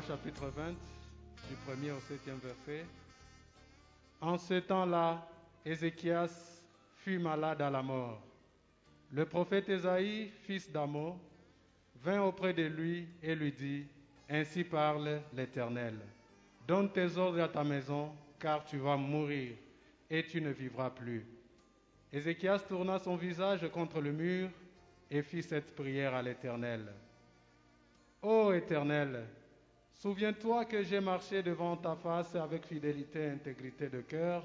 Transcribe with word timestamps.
est 0.00 0.14
écrit, 0.14 0.32
2 0.32 0.40
Rois 0.40 0.46
chapitre 0.46 0.46
20, 0.48 0.70
du 1.48 1.56
premier 1.66 1.90
au 1.90 2.00
septième 2.00 2.38
verset. 2.38 2.84
En 4.20 4.38
ce 4.38 4.54
temps-là, 4.54 5.26
Ézéchias 5.64 6.62
fut 6.96 7.18
malade 7.18 7.60
à 7.62 7.70
la 7.70 7.82
mort. 7.82 8.20
Le 9.12 9.24
prophète 9.24 9.68
Ésaïe, 9.68 10.30
fils 10.42 10.70
d'Amo, 10.70 11.18
vint 12.02 12.22
auprès 12.22 12.52
de 12.52 12.64
lui 12.64 13.08
et 13.22 13.34
lui 13.34 13.52
dit, 13.52 13.86
Ainsi 14.28 14.64
parle 14.64 15.20
l'Éternel. 15.34 15.98
Donne 16.66 16.90
tes 16.92 17.16
ordres 17.16 17.42
à 17.42 17.48
ta 17.48 17.64
maison, 17.64 18.12
car 18.38 18.64
tu 18.64 18.78
vas 18.78 18.96
mourir 18.96 19.54
et 20.08 20.24
tu 20.24 20.40
ne 20.40 20.50
vivras 20.50 20.90
plus. 20.90 21.26
Ézéchias 22.12 22.60
tourna 22.60 22.98
son 22.98 23.16
visage 23.16 23.68
contre 23.70 24.00
le 24.00 24.12
mur 24.12 24.50
et 25.10 25.22
fit 25.22 25.42
cette 25.42 25.74
prière 25.74 26.14
à 26.14 26.22
l'Éternel. 26.22 26.86
Ô 28.22 28.52
Éternel, 28.52 29.24
souviens-toi 30.00 30.64
que 30.64 30.82
j'ai 30.82 31.00
marché 31.00 31.42
devant 31.42 31.76
ta 31.76 31.94
face 31.94 32.34
avec 32.34 32.64
fidélité 32.64 33.20
et 33.20 33.30
intégrité 33.30 33.88
de 33.88 34.00
cœur, 34.00 34.42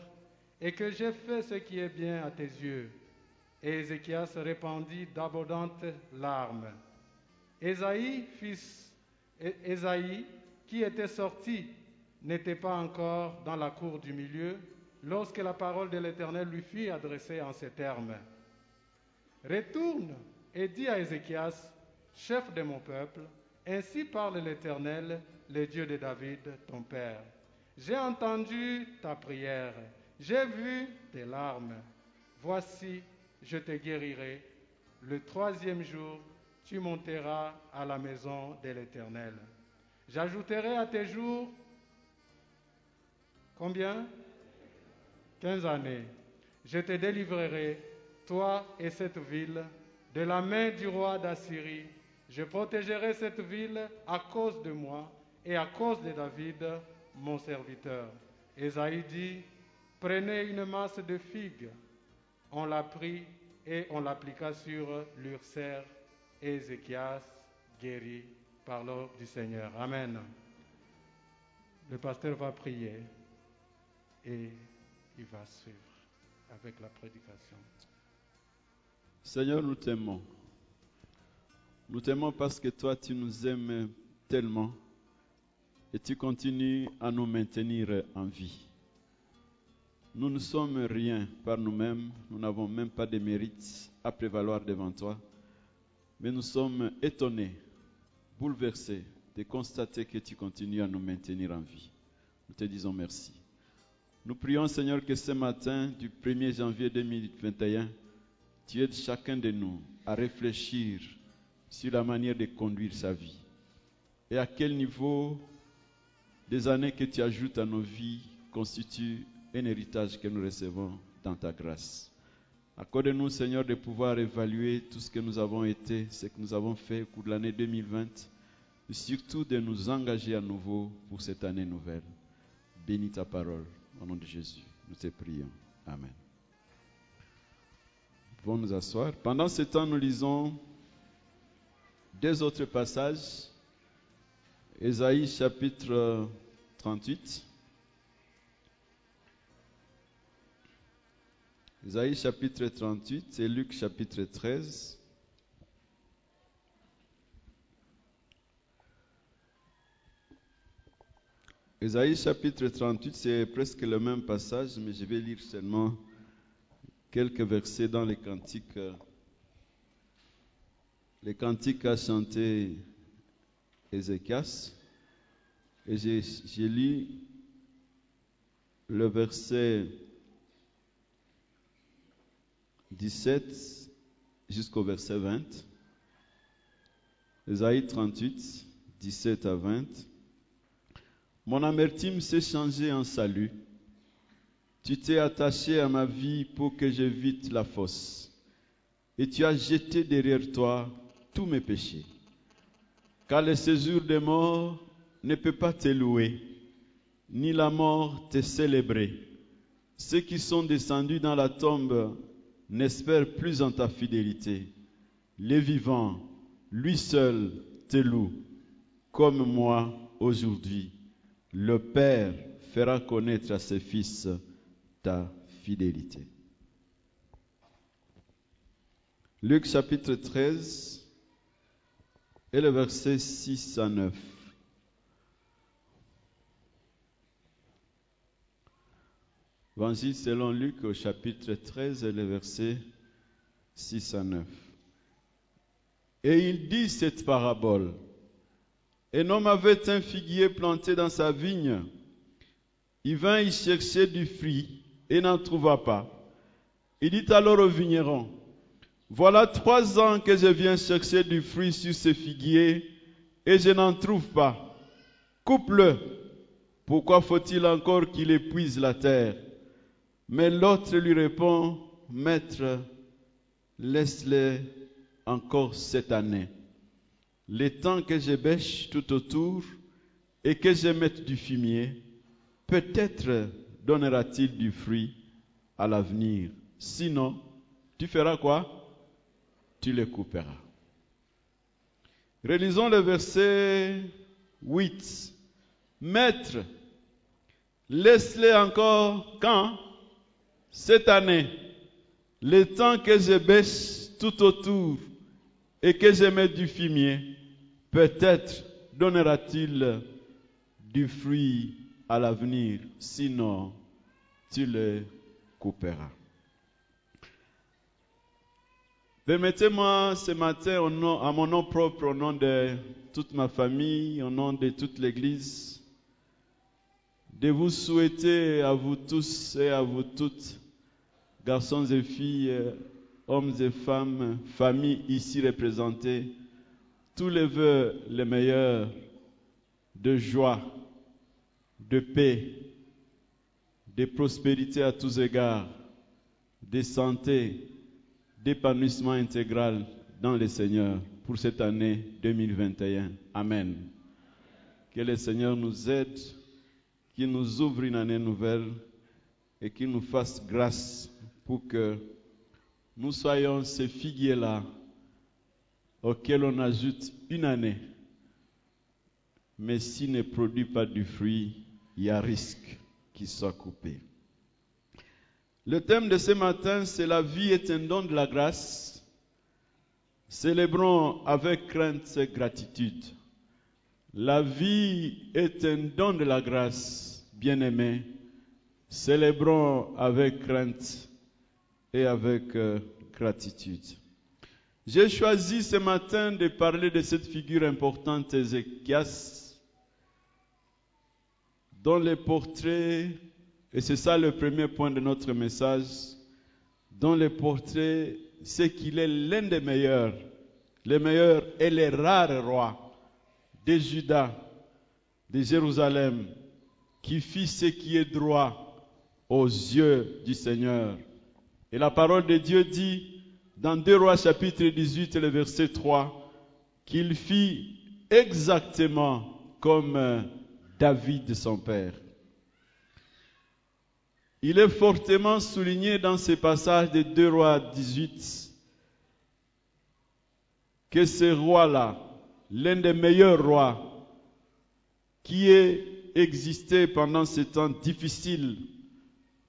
et 0.59 0.71
que 0.73 0.91
j'ai 0.91 1.11
fait 1.11 1.41
ce 1.41 1.55
qui 1.55 1.79
est 1.79 1.89
bien 1.89 2.23
à 2.23 2.31
tes 2.31 2.43
yeux. 2.43 2.91
Et 3.63 3.79
Ézéchias 3.79 4.31
répandit 4.35 5.07
d'abondantes 5.07 5.85
larmes. 6.13 6.67
Ésaïe, 7.61 8.25
fils 8.37 8.91
Ésaïe, 9.63 10.25
qui 10.67 10.83
était 10.83 11.07
sorti, 11.07 11.67
n'était 12.21 12.55
pas 12.55 12.75
encore 12.75 13.41
dans 13.43 13.55
la 13.55 13.71
cour 13.71 13.99
du 13.99 14.13
milieu 14.13 14.57
lorsque 15.03 15.37
la 15.37 15.53
parole 15.53 15.89
de 15.89 15.97
l'Éternel 15.97 16.49
lui 16.49 16.61
fut 16.61 16.89
adressée 16.89 17.41
en 17.41 17.53
ces 17.53 17.69
termes. 17.69 18.15
Retourne 19.47 20.15
et 20.53 20.67
dis 20.67 20.87
à 20.87 20.99
Ézéchias, 20.99 21.71
chef 22.13 22.53
de 22.53 22.61
mon 22.61 22.79
peuple, 22.79 23.21
ainsi 23.67 24.05
parle 24.05 24.39
l'Éternel, 24.39 25.21
le 25.49 25.67
Dieu 25.67 25.85
de 25.85 25.97
David, 25.97 26.39
ton 26.67 26.81
père. 26.81 27.21
J'ai 27.77 27.97
entendu 27.97 28.87
ta 29.01 29.15
prière, 29.15 29.73
j'ai 30.19 30.45
vu 30.45 30.87
tes 31.11 31.25
larmes. 31.25 31.75
Voici, 32.41 33.01
je 33.41 33.57
te 33.57 33.71
guérirai. 33.73 34.41
Le 35.01 35.23
troisième 35.23 35.83
jour, 35.83 36.19
tu 36.63 36.79
monteras 36.79 37.53
à 37.73 37.85
la 37.85 37.97
maison 37.97 38.55
de 38.63 38.69
l'Éternel. 38.69 39.33
J'ajouterai 40.09 40.77
à 40.77 40.85
tes 40.85 41.05
jours 41.05 41.49
combien? 43.57 44.07
Quinze 45.39 45.65
années. 45.65 46.05
Je 46.63 46.79
te 46.79 46.93
délivrerai, 46.93 47.79
toi 48.25 48.65
et 48.79 48.89
cette 48.89 49.17
ville, 49.17 49.63
de 50.13 50.21
la 50.21 50.41
main 50.41 50.71
du 50.71 50.87
roi 50.87 51.19
d'Assyrie. 51.19 51.85
Je 52.29 52.43
protégerai 52.43 53.13
cette 53.13 53.39
ville 53.41 53.87
à 54.07 54.19
cause 54.31 54.61
de 54.63 54.71
moi 54.71 55.11
et 55.45 55.55
à 55.55 55.67
cause 55.67 56.01
de 56.01 56.11
David, 56.11 56.65
mon 57.13 57.37
serviteur. 57.37 58.09
Esaïe 58.57 59.03
dit, 59.03 59.41
prenez 59.99 60.43
une 60.43 60.65
masse 60.65 60.97
de 60.99 61.17
figues. 61.17 61.69
On 62.51 62.65
la 62.65 62.83
prit 62.83 63.23
et 63.65 63.85
on 63.91 64.01
l'appliqua 64.01 64.53
sur 64.53 65.05
l'urcère. 65.17 65.83
Ézéchias 66.41 67.21
guérit 67.81 68.23
par 68.65 68.83
l'ordre 68.83 69.15
du 69.17 69.25
Seigneur. 69.25 69.71
Amen. 69.77 70.19
Le 71.89 71.97
pasteur 71.97 72.35
va 72.35 72.51
prier 72.51 73.03
et 74.25 74.49
il 75.17 75.25
va 75.25 75.45
suivre 75.45 75.77
avec 76.51 76.79
la 76.79 76.89
prédication. 76.89 77.57
Seigneur, 79.23 79.61
nous 79.61 79.75
t'aimons. 79.75 80.21
Nous 81.89 82.01
t'aimons 82.01 82.31
parce 82.31 82.59
que 82.59 82.69
toi, 82.69 82.95
tu 82.95 83.13
nous 83.13 83.45
aimes 83.47 83.89
tellement 84.27 84.71
et 85.95 85.99
tu 85.99 86.17
continues 86.17 86.89
à 86.99 87.09
nous 87.09 87.25
maintenir 87.25 88.03
en 88.15 88.25
vie. 88.25 88.67
Nous 90.13 90.29
ne 90.29 90.39
sommes 90.39 90.85
rien 90.89 91.25
par 91.45 91.57
nous-mêmes, 91.57 92.11
nous 92.29 92.37
n'avons 92.37 92.67
même 92.67 92.89
pas 92.89 93.05
de 93.05 93.17
mérites 93.17 93.89
à 94.03 94.11
prévaloir 94.11 94.59
devant 94.59 94.91
toi, 94.91 95.17
mais 96.19 96.33
nous 96.33 96.41
sommes 96.41 96.91
étonnés, 97.01 97.55
bouleversés 98.37 99.05
de 99.37 99.43
constater 99.43 100.03
que 100.03 100.17
tu 100.17 100.35
continues 100.35 100.81
à 100.81 100.87
nous 100.87 100.99
maintenir 100.99 101.51
en 101.51 101.61
vie. 101.61 101.89
Nous 102.49 102.55
te 102.55 102.65
disons 102.65 102.91
merci. 102.91 103.31
Nous 104.25 104.35
prions, 104.35 104.67
Seigneur, 104.67 105.03
que 105.05 105.15
ce 105.15 105.31
matin, 105.31 105.93
du 105.97 106.09
1er 106.09 106.57
janvier 106.57 106.89
2021, 106.89 107.87
tu 108.67 108.81
aides 108.81 108.93
chacun 108.93 109.37
de 109.37 109.49
nous 109.49 109.79
à 110.05 110.13
réfléchir 110.13 110.99
sur 111.69 111.93
la 111.93 112.03
manière 112.03 112.35
de 112.35 112.47
conduire 112.47 112.93
sa 112.93 113.13
vie 113.13 113.37
et 114.29 114.37
à 114.37 114.45
quel 114.45 114.75
niveau 114.75 115.39
des 116.49 116.67
années 116.67 116.91
que 116.91 117.03
tu 117.03 117.21
ajoutes 117.21 117.57
à 117.57 117.65
nos 117.65 117.81
vies 117.81 118.21
constituent 118.51 119.25
un 119.53 119.65
héritage 119.65 120.19
que 120.19 120.27
nous 120.27 120.43
recevons 120.43 120.99
dans 121.23 121.35
ta 121.35 121.51
grâce. 121.51 122.11
Accorde-nous, 122.77 123.29
Seigneur, 123.29 123.63
de 123.63 123.73
pouvoir 123.73 124.19
évaluer 124.19 124.81
tout 124.91 124.99
ce 124.99 125.09
que 125.09 125.19
nous 125.19 125.39
avons 125.39 125.63
été, 125.63 126.07
ce 126.09 126.25
que 126.27 126.37
nous 126.37 126.53
avons 126.53 126.75
fait 126.75 127.03
au 127.03 127.05
cours 127.05 127.23
de 127.23 127.29
l'année 127.29 127.53
2020, 127.53 128.07
et 128.89 128.93
surtout 128.93 129.45
de 129.45 129.59
nous 129.59 129.89
engager 129.89 130.35
à 130.35 130.41
nouveau 130.41 130.91
pour 131.09 131.21
cette 131.21 131.43
année 131.45 131.65
nouvelle. 131.65 132.03
Bénis 132.85 133.09
ta 133.11 133.23
parole. 133.25 133.65
Au 134.01 134.05
nom 134.05 134.15
de 134.15 134.25
Jésus, 134.25 134.61
nous 134.89 134.95
te 134.95 135.07
prions. 135.07 135.49
Amen. 135.87 136.11
Pouvons 138.43 138.57
nous 138.57 138.73
asseoir. 138.73 139.13
Pendant 139.13 139.47
ce 139.47 139.61
temps, 139.61 139.87
nous 139.87 139.97
lisons 139.97 140.53
deux 142.21 142.43
autres 142.43 142.65
passages. 142.65 143.47
Ésaïe 144.81 145.25
chapitre 145.25 146.27
38. 146.79 147.45
Ésaïe 151.87 152.13
chapitre 152.13 152.67
38 152.67 153.39
et 153.39 153.47
Luc 153.47 153.71
chapitre 153.71 154.23
13. 154.23 154.99
Ésaïe 161.79 162.17
chapitre 162.17 162.67
38, 162.67 163.15
c'est 163.15 163.45
presque 163.45 163.79
le 163.79 163.97
même 163.97 164.23
passage, 164.23 164.77
mais 164.77 164.91
je 164.91 165.05
vais 165.05 165.21
lire 165.21 165.39
seulement 165.39 165.95
quelques 167.11 167.39
versets 167.39 167.87
dans 167.87 168.03
les 168.03 168.17
cantiques. 168.17 168.77
Les 171.23 171.33
cantiques 171.33 171.85
à 171.85 171.95
chanter 171.95 172.75
Ézéchias. 173.95 174.71
Et 175.87 175.97
j'ai 175.97 176.67
lu 176.67 177.07
le 178.87 179.07
verset 179.07 179.87
17 182.91 183.91
jusqu'au 184.49 184.83
verset 184.83 185.17
20. 185.17 185.41
Ésaïe 187.47 187.85
38, 187.85 188.65
17 189.01 189.45
à 189.45 189.55
20. 189.55 189.85
Mon 191.45 191.61
amertume 191.61 192.21
s'est 192.21 192.41
changée 192.41 192.91
en 192.91 193.03
salut. 193.03 193.51
Tu 194.83 194.97
t'es 194.97 195.19
attaché 195.19 195.79
à 195.79 195.89
ma 195.89 196.05
vie 196.05 196.45
pour 196.45 196.75
que 196.75 196.89
j'évite 196.89 197.51
la 197.51 197.63
fosse. 197.63 198.31
Et 199.17 199.29
tu 199.29 199.45
as 199.45 199.55
jeté 199.55 200.03
derrière 200.03 200.51
toi 200.51 200.89
tous 201.33 201.45
mes 201.45 201.61
péchés. 201.61 202.05
Car 203.27 203.41
le 203.41 203.55
séjour 203.55 204.01
des 204.01 204.19
morts 204.19 204.79
ne 205.23 205.35
peut 205.35 205.55
pas 205.55 205.73
te 205.73 205.87
louer, 205.87 206.39
ni 207.29 207.53
la 207.53 207.69
mort 207.69 208.29
te 208.29 208.41
célébrer. 208.41 209.19
Ceux 209.97 210.19
qui 210.19 210.37
sont 210.37 210.63
descendus 210.63 211.19
dans 211.19 211.35
la 211.35 211.49
tombe 211.49 212.17
n'espèrent 212.69 213.35
plus 213.35 213.61
en 213.61 213.71
ta 213.71 213.87
fidélité. 213.87 214.67
Les 215.39 215.59
vivants, 215.59 216.19
lui 216.71 216.97
seul, 216.97 217.51
te 217.89 217.97
loue, 217.97 218.31
comme 219.11 219.43
moi 219.51 219.97
aujourd'hui. 220.19 220.91
Le 221.51 221.79
Père 221.79 222.33
fera 222.73 222.99
connaître 222.99 223.51
à 223.51 223.59
ses 223.59 223.79
fils 223.79 224.27
ta 225.01 225.33
fidélité. 225.63 226.27
Luc 229.41 229.65
chapitre 229.65 230.15
13 230.15 231.04
et 232.55 232.61
le 232.61 232.69
verset 232.69 233.19
6 233.19 233.79
à 233.79 233.89
9. 233.89 234.13
Évangile 239.75 240.15
selon 240.15 240.51
Luc 240.51 240.81
au 240.85 240.93
chapitre 240.93 241.53
13 241.53 242.05
et 242.05 242.13
le 242.13 242.23
verset 242.23 242.77
6 243.73 244.13
à 244.13 244.23
9. 244.23 244.45
Et 246.23 246.49
il 246.49 246.69
dit 246.69 246.87
cette 246.87 247.25
parabole. 247.25 247.93
Un 249.13 249.29
homme 249.31 249.47
avait 249.47 249.89
un 249.89 249.99
figuier 249.99 250.47
planté 250.47 250.95
dans 250.95 251.09
sa 251.09 251.33
vigne. 251.33 251.81
Il 253.03 253.17
vint 253.17 253.41
y 253.41 253.51
chercher 253.51 254.07
du 254.07 254.25
fruit 254.25 254.81
et 255.09 255.19
n'en 255.19 255.37
trouva 255.37 255.79
pas. 255.79 256.09
Il 257.01 257.09
dit 257.09 257.33
alors 257.33 257.59
au 257.59 257.67
vigneron, 257.67 258.29
voilà 259.15 259.47
trois 259.47 259.97
ans 259.97 260.19
que 260.19 260.35
je 260.35 260.47
viens 260.47 260.75
chercher 260.75 261.23
du 261.23 261.41
fruit 261.41 261.71
sur 261.71 261.95
ce 261.95 262.11
figuier 262.13 262.83
et 263.45 263.57
je 263.57 263.69
n'en 263.69 263.93
trouve 263.93 264.27
pas. 264.27 264.75
Coupe-le. 265.45 265.97
Pourquoi 266.85 267.21
faut-il 267.21 267.65
encore 267.65 268.11
qu'il 268.11 268.29
épuise 268.29 268.77
la 268.77 268.93
terre? 268.93 269.37
Mais 270.27 270.49
l'autre 270.49 270.97
lui 270.97 271.13
répond, 271.13 271.79
Maître, 272.09 272.79
laisse-les 273.79 274.59
encore 275.25 275.73
cette 275.75 276.11
année. 276.11 276.49
Le 277.47 277.69
temps 277.69 278.01
que 278.01 278.19
je 278.19 278.35
bêche 278.35 278.89
tout 278.89 279.13
autour 279.13 279.63
et 280.43 280.55
que 280.55 280.73
je 280.73 280.89
mette 280.89 281.23
du 281.23 281.37
fumier, 281.37 282.03
peut-être 282.67 283.47
donnera-t-il 283.81 284.57
du 284.57 284.71
fruit 284.73 285.15
à 285.77 285.87
l'avenir. 285.87 286.49
Sinon, 286.77 287.39
tu 287.97 288.07
feras 288.07 288.35
quoi? 288.35 288.84
Tu 289.85 289.93
les 289.93 290.07
couperas. 290.07 290.57
Relisons 292.43 292.89
le 292.89 292.97
verset 293.01 294.01
8. 294.63 295.31
Maître, 296.01 296.57
laisse-les 297.87 298.53
encore 298.53 299.37
quand? 299.39 299.77
Cette 300.71 301.07
année. 301.07 301.47
Le 302.41 302.63
temps 302.63 302.97
que 302.97 303.19
je 303.19 303.37
baisse 303.37 304.11
tout 304.19 304.41
autour 304.41 304.97
et 305.83 305.95
que 305.95 306.11
je 306.11 306.25
mette 306.25 306.55
du 306.55 306.67
fumier, 306.67 307.19
peut-être 307.91 308.65
donnera-t-il 308.93 310.01
du 310.79 311.07
fruit 311.07 311.75
à 312.09 312.17
l'avenir. 312.17 312.79
Sinon, 312.97 313.71
tu 314.51 314.65
les 314.65 315.03
couperas. 315.59 316.09
Permettez-moi 319.25 320.13
ce 320.15 320.33
matin, 320.33 320.85
à 320.85 321.31
mon 321.31 321.47
nom 321.47 321.63
propre, 321.63 322.05
au 322.05 322.13
nom 322.13 322.31
de 322.31 322.75
toute 323.11 323.33
ma 323.33 323.47
famille, 323.47 324.21
au 324.21 324.29
nom 324.29 324.53
de 324.53 324.69
toute 324.69 324.99
l'Église, 324.99 325.81
de 327.33 327.49
vous 327.49 327.71
souhaiter 327.71 328.61
à 328.61 328.73
vous 328.73 328.95
tous 328.95 329.55
et 329.55 329.69
à 329.69 329.81
vous 329.81 330.03
toutes, 330.03 330.59
garçons 331.43 331.87
et 331.87 332.03
filles, 332.03 332.53
hommes 333.27 333.51
et 333.59 333.71
femmes, 333.71 334.37
familles 334.57 335.01
ici 335.07 335.41
représentées, 335.41 336.25
tous 337.15 337.29
les 337.29 337.47
vœux 337.47 337.95
les 338.07 338.25
meilleurs 338.25 338.91
de 339.95 340.17
joie, 340.17 340.61
de 341.79 341.99
paix, 341.99 342.53
de 343.97 344.05
prospérité 344.05 344.83
à 344.83 344.91
tous 344.91 345.17
égards, 345.17 345.67
de 346.61 346.83
santé, 346.83 347.74
d'épanouissement 348.45 349.13
intégral 349.13 349.87
dans 350.21 350.37
le 350.37 350.47
Seigneur 350.47 351.01
pour 351.25 351.35
cette 351.35 351.59
année 351.61 352.05
2021. 352.21 353.11
Amen. 353.33 353.75
Que 354.93 355.01
le 355.01 355.15
Seigneur 355.15 355.57
nous 355.57 355.89
aide, 355.89 356.19
qu'il 357.15 357.31
nous 357.31 357.59
ouvre 357.59 357.81
une 357.81 357.95
année 357.95 358.19
nouvelle 358.19 358.67
et 359.59 359.71
qu'il 359.71 359.89
nous 359.89 360.01
fasse 360.01 360.45
grâce 360.45 361.09
pour 361.43 361.67
que 361.67 361.97
nous 362.95 363.11
soyons 363.11 363.63
ces 363.63 363.87
figuiers-là 363.87 364.63
auxquels 366.03 366.43
on 366.43 366.59
ajoute 366.59 367.11
une 367.31 367.45
année. 367.45 367.77
Mais 369.57 369.79
s'il 369.79 370.11
ne 370.11 370.21
produit 370.21 370.65
pas 370.65 370.85
du 370.85 371.03
fruit, 371.03 371.65
il 371.97 372.03
y 372.03 372.09
a 372.11 372.21
risque 372.21 372.79
qu'il 373.11 373.27
soit 373.27 373.53
coupé. 373.53 373.99
Le 375.67 375.81
thème 375.81 376.09
de 376.09 376.17
ce 376.19 376.31
matin, 376.31 376.85
c'est 376.85 377.07
la 377.07 377.23
vie 377.23 377.51
est 377.51 377.71
un 377.71 377.79
don 377.79 378.03
de 378.03 378.13
la 378.13 378.27
grâce. 378.27 379.03
Célébrons 380.27 381.25
avec 381.25 381.67
crainte 381.67 382.15
et 382.17 382.27
gratitude. 382.27 383.03
La 384.13 384.43
vie 384.43 385.31
est 385.33 385.65
un 385.65 385.89
don 385.97 386.13
de 386.13 386.23
la 386.23 386.39
grâce, 386.39 387.25
bien-aimés. 387.33 388.03
Célébrons 388.89 389.95
avec 389.97 390.39
crainte 390.45 391.09
et 391.93 392.05
avec 392.05 392.55
euh, 392.55 392.79
gratitude. 393.13 393.83
J'ai 394.85 395.09
choisi 395.09 395.63
ce 395.63 395.77
matin 395.77 396.31
de 396.31 396.47
parler 396.47 396.91
de 396.91 397.01
cette 397.01 397.25
figure 397.25 397.63
importante, 397.63 398.35
Ézéchias, 398.35 399.55
dont 401.81 401.97
les 401.97 402.15
portraits 402.15 403.09
et 403.75 403.81
c'est 403.81 403.97
ça 403.97 404.17
le 404.17 404.31
premier 404.31 404.69
point 404.69 404.89
de 404.89 405.01
notre 405.01 405.33
message. 405.33 405.83
Dans 406.89 407.13
le 407.13 407.29
portrait, 407.29 408.15
c'est 408.41 408.69
qu'il 408.69 408.97
est 408.99 409.07
l'un 409.07 409.41
des 409.41 409.59
meilleurs, 409.59 410.13
les 410.85 410.97
meilleurs 410.97 411.43
et 411.59 411.69
les 411.69 411.89
rares 411.89 412.45
rois 412.45 412.93
de 413.65 413.77
Juda, 413.77 414.33
de 415.29 415.41
Jérusalem, 415.41 416.25
qui 417.01 417.19
fit 417.19 417.47
ce 417.47 417.65
qui 417.65 417.97
est 417.97 418.13
droit 418.13 418.87
aux 419.27 419.45
yeux 419.45 420.21
du 420.25 420.33
Seigneur. 420.33 420.97
Et 421.69 421.77
la 421.77 421.91
parole 421.91 422.25
de 422.25 422.37
Dieu 422.37 422.63
dit 422.63 423.23
dans 423.57 423.75
2 423.75 423.97
Rois 423.97 424.15
chapitre 424.15 424.63
18 424.63 425.17
et 425.17 425.19
le 425.19 425.27
verset 425.27 425.67
3 425.67 426.31
qu'il 426.85 427.13
fit 427.13 427.75
exactement 428.09 429.27
comme 429.59 429.97
euh, 429.97 430.21
David 430.79 431.33
son 431.33 431.57
père. 431.57 431.91
Il 434.41 434.59
est 434.59 434.69
fortement 434.69 435.39
souligné 435.39 435.97
dans 435.97 436.17
ce 436.17 436.33
passage 436.33 436.91
de 436.91 437.01
2 437.01 437.29
rois 437.29 437.59
18 437.59 438.51
que 440.91 441.05
ce 441.05 441.33
roi-là, 441.33 441.99
l'un 442.51 442.77
des 442.77 442.93
meilleurs 442.93 443.43
rois 443.43 444.07
qui 445.23 445.49
ait 445.49 445.83
existé 446.15 446.87
pendant 446.87 447.25
ce 447.25 447.41
temps 447.41 447.67
difficile 447.69 448.57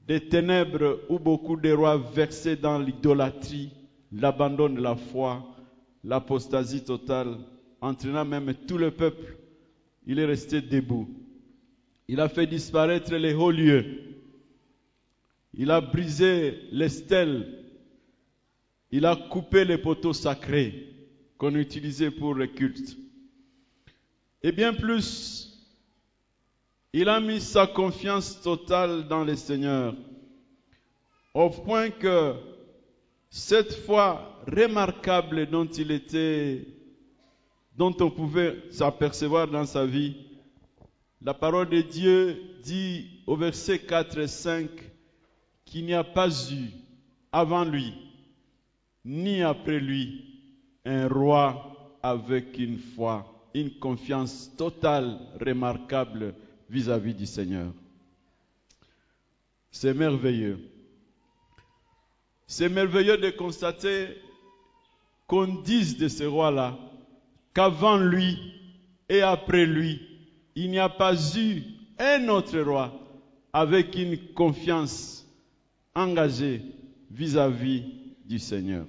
des 0.06 0.28
ténèbres 0.28 1.00
où 1.08 1.18
beaucoup 1.18 1.56
de 1.56 1.72
rois 1.72 1.98
versés 1.98 2.56
dans 2.56 2.78
l'idolâtrie, 2.78 3.70
l'abandon 4.12 4.68
de 4.68 4.80
la 4.80 4.96
foi, 4.96 5.54
l'apostasie 6.02 6.84
totale, 6.84 7.38
entraînant 7.80 8.24
même 8.24 8.54
tout 8.66 8.78
le 8.78 8.90
peuple, 8.90 9.36
il 10.06 10.18
est 10.18 10.24
resté 10.24 10.60
debout. 10.60 11.08
Il 12.08 12.20
a 12.20 12.28
fait 12.28 12.46
disparaître 12.46 13.14
les 13.14 13.34
hauts 13.34 13.50
lieux. 13.50 13.84
Il 15.56 15.70
a 15.70 15.80
brisé 15.80 16.58
les 16.70 16.90
stèles. 16.90 17.64
Il 18.90 19.06
a 19.06 19.16
coupé 19.16 19.64
les 19.64 19.78
poteaux 19.78 20.12
sacrés 20.12 20.86
qu'on 21.38 21.54
utilisait 21.54 22.10
pour 22.10 22.34
le 22.34 22.46
culte. 22.46 22.96
Et 24.42 24.52
bien 24.52 24.74
plus, 24.74 25.46
il 26.92 27.08
a 27.08 27.20
mis 27.20 27.40
sa 27.40 27.66
confiance 27.66 28.40
totale 28.40 29.08
dans 29.08 29.24
le 29.24 29.34
Seigneur, 29.34 29.94
au 31.34 31.50
point 31.50 31.90
que 31.90 32.34
cette 33.28 33.72
foi 33.84 34.40
remarquable 34.46 35.46
dont 35.46 35.66
il 35.66 35.90
était, 35.90 36.66
dont 37.76 37.94
on 38.00 38.10
pouvait 38.10 38.62
s'apercevoir 38.70 39.48
dans 39.48 39.66
sa 39.66 39.84
vie, 39.84 40.16
la 41.20 41.34
parole 41.34 41.68
de 41.68 41.80
Dieu 41.80 42.40
dit 42.62 43.20
au 43.26 43.36
verset 43.36 43.80
4 43.80 44.18
et 44.18 44.28
5 44.28 44.70
qu'il 45.66 45.84
n'y 45.84 45.94
a 45.94 46.04
pas 46.04 46.30
eu 46.52 46.70
avant 47.32 47.64
lui, 47.64 47.92
ni 49.04 49.42
après 49.42 49.78
lui, 49.78 50.24
un 50.86 51.08
roi 51.08 51.98
avec 52.02 52.58
une 52.58 52.78
foi, 52.78 53.50
une 53.52 53.78
confiance 53.78 54.50
totale, 54.56 55.18
remarquable 55.40 56.34
vis-à-vis 56.70 57.14
du 57.14 57.26
Seigneur. 57.26 57.72
C'est 59.70 59.92
merveilleux. 59.94 60.58
C'est 62.46 62.68
merveilleux 62.68 63.18
de 63.18 63.30
constater 63.30 64.16
qu'on 65.26 65.62
dise 65.62 65.98
de 65.98 66.08
ce 66.08 66.24
roi-là 66.24 66.78
qu'avant 67.52 67.98
lui 67.98 68.38
et 69.08 69.22
après 69.22 69.66
lui, 69.66 70.00
il 70.54 70.70
n'y 70.70 70.78
a 70.78 70.88
pas 70.88 71.14
eu 71.36 71.62
un 71.98 72.28
autre 72.28 72.58
roi 72.60 72.92
avec 73.52 73.96
une 73.96 74.32
confiance 74.32 75.25
engagée 75.96 76.62
vis-à-vis 77.10 77.82
du 78.24 78.38
Seigneur. 78.38 78.86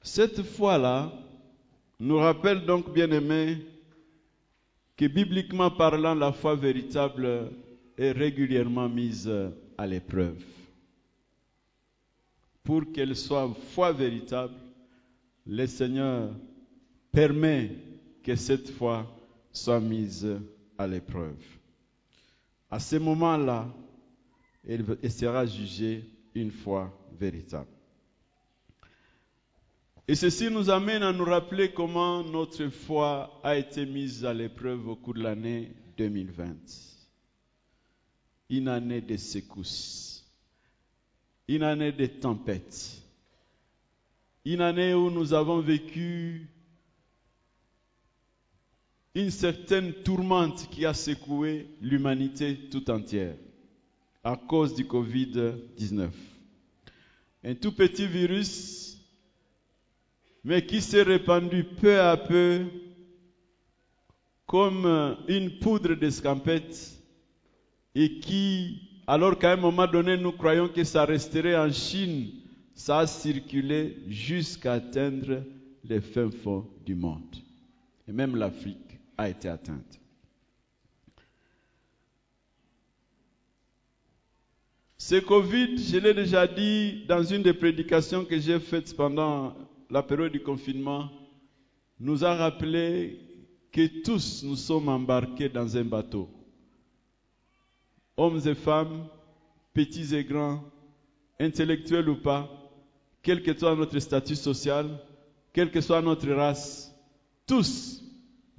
Cette 0.00 0.42
foi-là 0.42 1.12
nous 1.98 2.16
rappelle 2.16 2.64
donc, 2.64 2.92
bien 2.92 3.10
aimés, 3.10 3.58
que 4.96 5.06
bibliquement 5.06 5.70
parlant, 5.70 6.14
la 6.14 6.32
foi 6.32 6.54
véritable 6.54 7.50
est 7.98 8.12
régulièrement 8.12 8.88
mise 8.88 9.30
à 9.76 9.86
l'épreuve. 9.86 10.42
Pour 12.62 12.92
qu'elle 12.92 13.16
soit 13.16 13.52
foi 13.74 13.92
véritable, 13.92 14.54
le 15.46 15.66
Seigneur 15.66 16.30
permet 17.10 17.72
que 18.22 18.36
cette 18.36 18.70
foi 18.70 19.06
soit 19.52 19.80
mise 19.80 20.26
à 20.78 20.86
l'épreuve. 20.86 21.61
À 22.72 22.80
ce 22.80 22.96
moment-là, 22.96 23.68
elle 24.66 24.82
sera 25.10 25.44
jugée 25.44 26.06
une 26.34 26.50
foi 26.50 26.90
véritable. 27.20 27.68
Et 30.08 30.14
ceci 30.14 30.50
nous 30.50 30.70
amène 30.70 31.02
à 31.02 31.12
nous 31.12 31.26
rappeler 31.26 31.74
comment 31.74 32.24
notre 32.24 32.68
foi 32.68 33.38
a 33.44 33.58
été 33.58 33.84
mise 33.84 34.24
à 34.24 34.32
l'épreuve 34.32 34.88
au 34.88 34.96
cours 34.96 35.12
de 35.12 35.22
l'année 35.22 35.70
2020. 35.98 36.56
Une 38.48 38.68
année 38.68 39.02
de 39.02 39.18
secousses, 39.18 40.24
une 41.48 41.64
année 41.64 41.92
de 41.92 42.06
tempêtes, 42.06 43.02
une 44.46 44.62
année 44.62 44.94
où 44.94 45.10
nous 45.10 45.34
avons 45.34 45.60
vécu 45.60 46.48
une 49.14 49.30
certaine 49.30 49.92
tourmente 49.92 50.68
qui 50.70 50.86
a 50.86 50.94
secoué 50.94 51.66
l'humanité 51.80 52.56
tout 52.70 52.90
entière 52.90 53.36
à 54.24 54.36
cause 54.36 54.74
du 54.74 54.84
Covid-19. 54.84 56.08
Un 57.44 57.54
tout 57.54 57.72
petit 57.72 58.06
virus, 58.06 58.98
mais 60.44 60.64
qui 60.64 60.80
s'est 60.80 61.02
répandu 61.02 61.64
peu 61.64 62.00
à 62.00 62.16
peu 62.16 62.66
comme 64.46 65.16
une 65.28 65.58
poudre 65.58 65.94
d'escampette 65.94 67.02
et 67.94 68.18
qui, 68.20 69.02
alors 69.06 69.38
qu'à 69.38 69.52
un 69.52 69.56
moment 69.56 69.86
donné 69.86 70.16
nous 70.16 70.32
croyons 70.32 70.68
que 70.68 70.84
ça 70.84 71.04
resterait 71.04 71.56
en 71.56 71.70
Chine, 71.70 72.30
ça 72.74 73.00
a 73.00 73.06
circulé 73.06 73.98
jusqu'à 74.08 74.74
atteindre 74.74 75.42
les 75.84 76.00
fins 76.00 76.30
fonds 76.30 76.66
du 76.86 76.94
monde. 76.94 77.36
Et 78.08 78.12
même 78.12 78.36
l'Afrique 78.36 78.91
été 79.28 79.48
atteinte. 79.48 80.00
Ce 84.98 85.16
Covid, 85.16 85.78
je 85.78 85.98
l'ai 85.98 86.14
déjà 86.14 86.46
dit 86.46 87.04
dans 87.06 87.24
une 87.24 87.42
des 87.42 87.54
prédications 87.54 88.24
que 88.24 88.38
j'ai 88.38 88.60
faites 88.60 88.96
pendant 88.96 89.54
la 89.90 90.02
période 90.02 90.32
du 90.32 90.40
confinement, 90.40 91.10
nous 91.98 92.24
a 92.24 92.34
rappelé 92.34 93.18
que 93.72 94.02
tous 94.02 94.42
nous 94.44 94.56
sommes 94.56 94.88
embarqués 94.88 95.48
dans 95.48 95.76
un 95.76 95.84
bateau. 95.84 96.28
Hommes 98.16 98.40
et 98.46 98.54
femmes, 98.54 99.06
petits 99.74 100.14
et 100.14 100.24
grands, 100.24 100.62
intellectuels 101.40 102.08
ou 102.08 102.16
pas, 102.16 102.48
quel 103.22 103.42
que 103.42 103.56
soit 103.58 103.74
notre 103.74 103.98
statut 103.98 104.36
social, 104.36 104.86
quelle 105.52 105.70
que 105.70 105.80
soit 105.80 106.00
notre 106.00 106.30
race, 106.30 106.94
tous, 107.46 108.02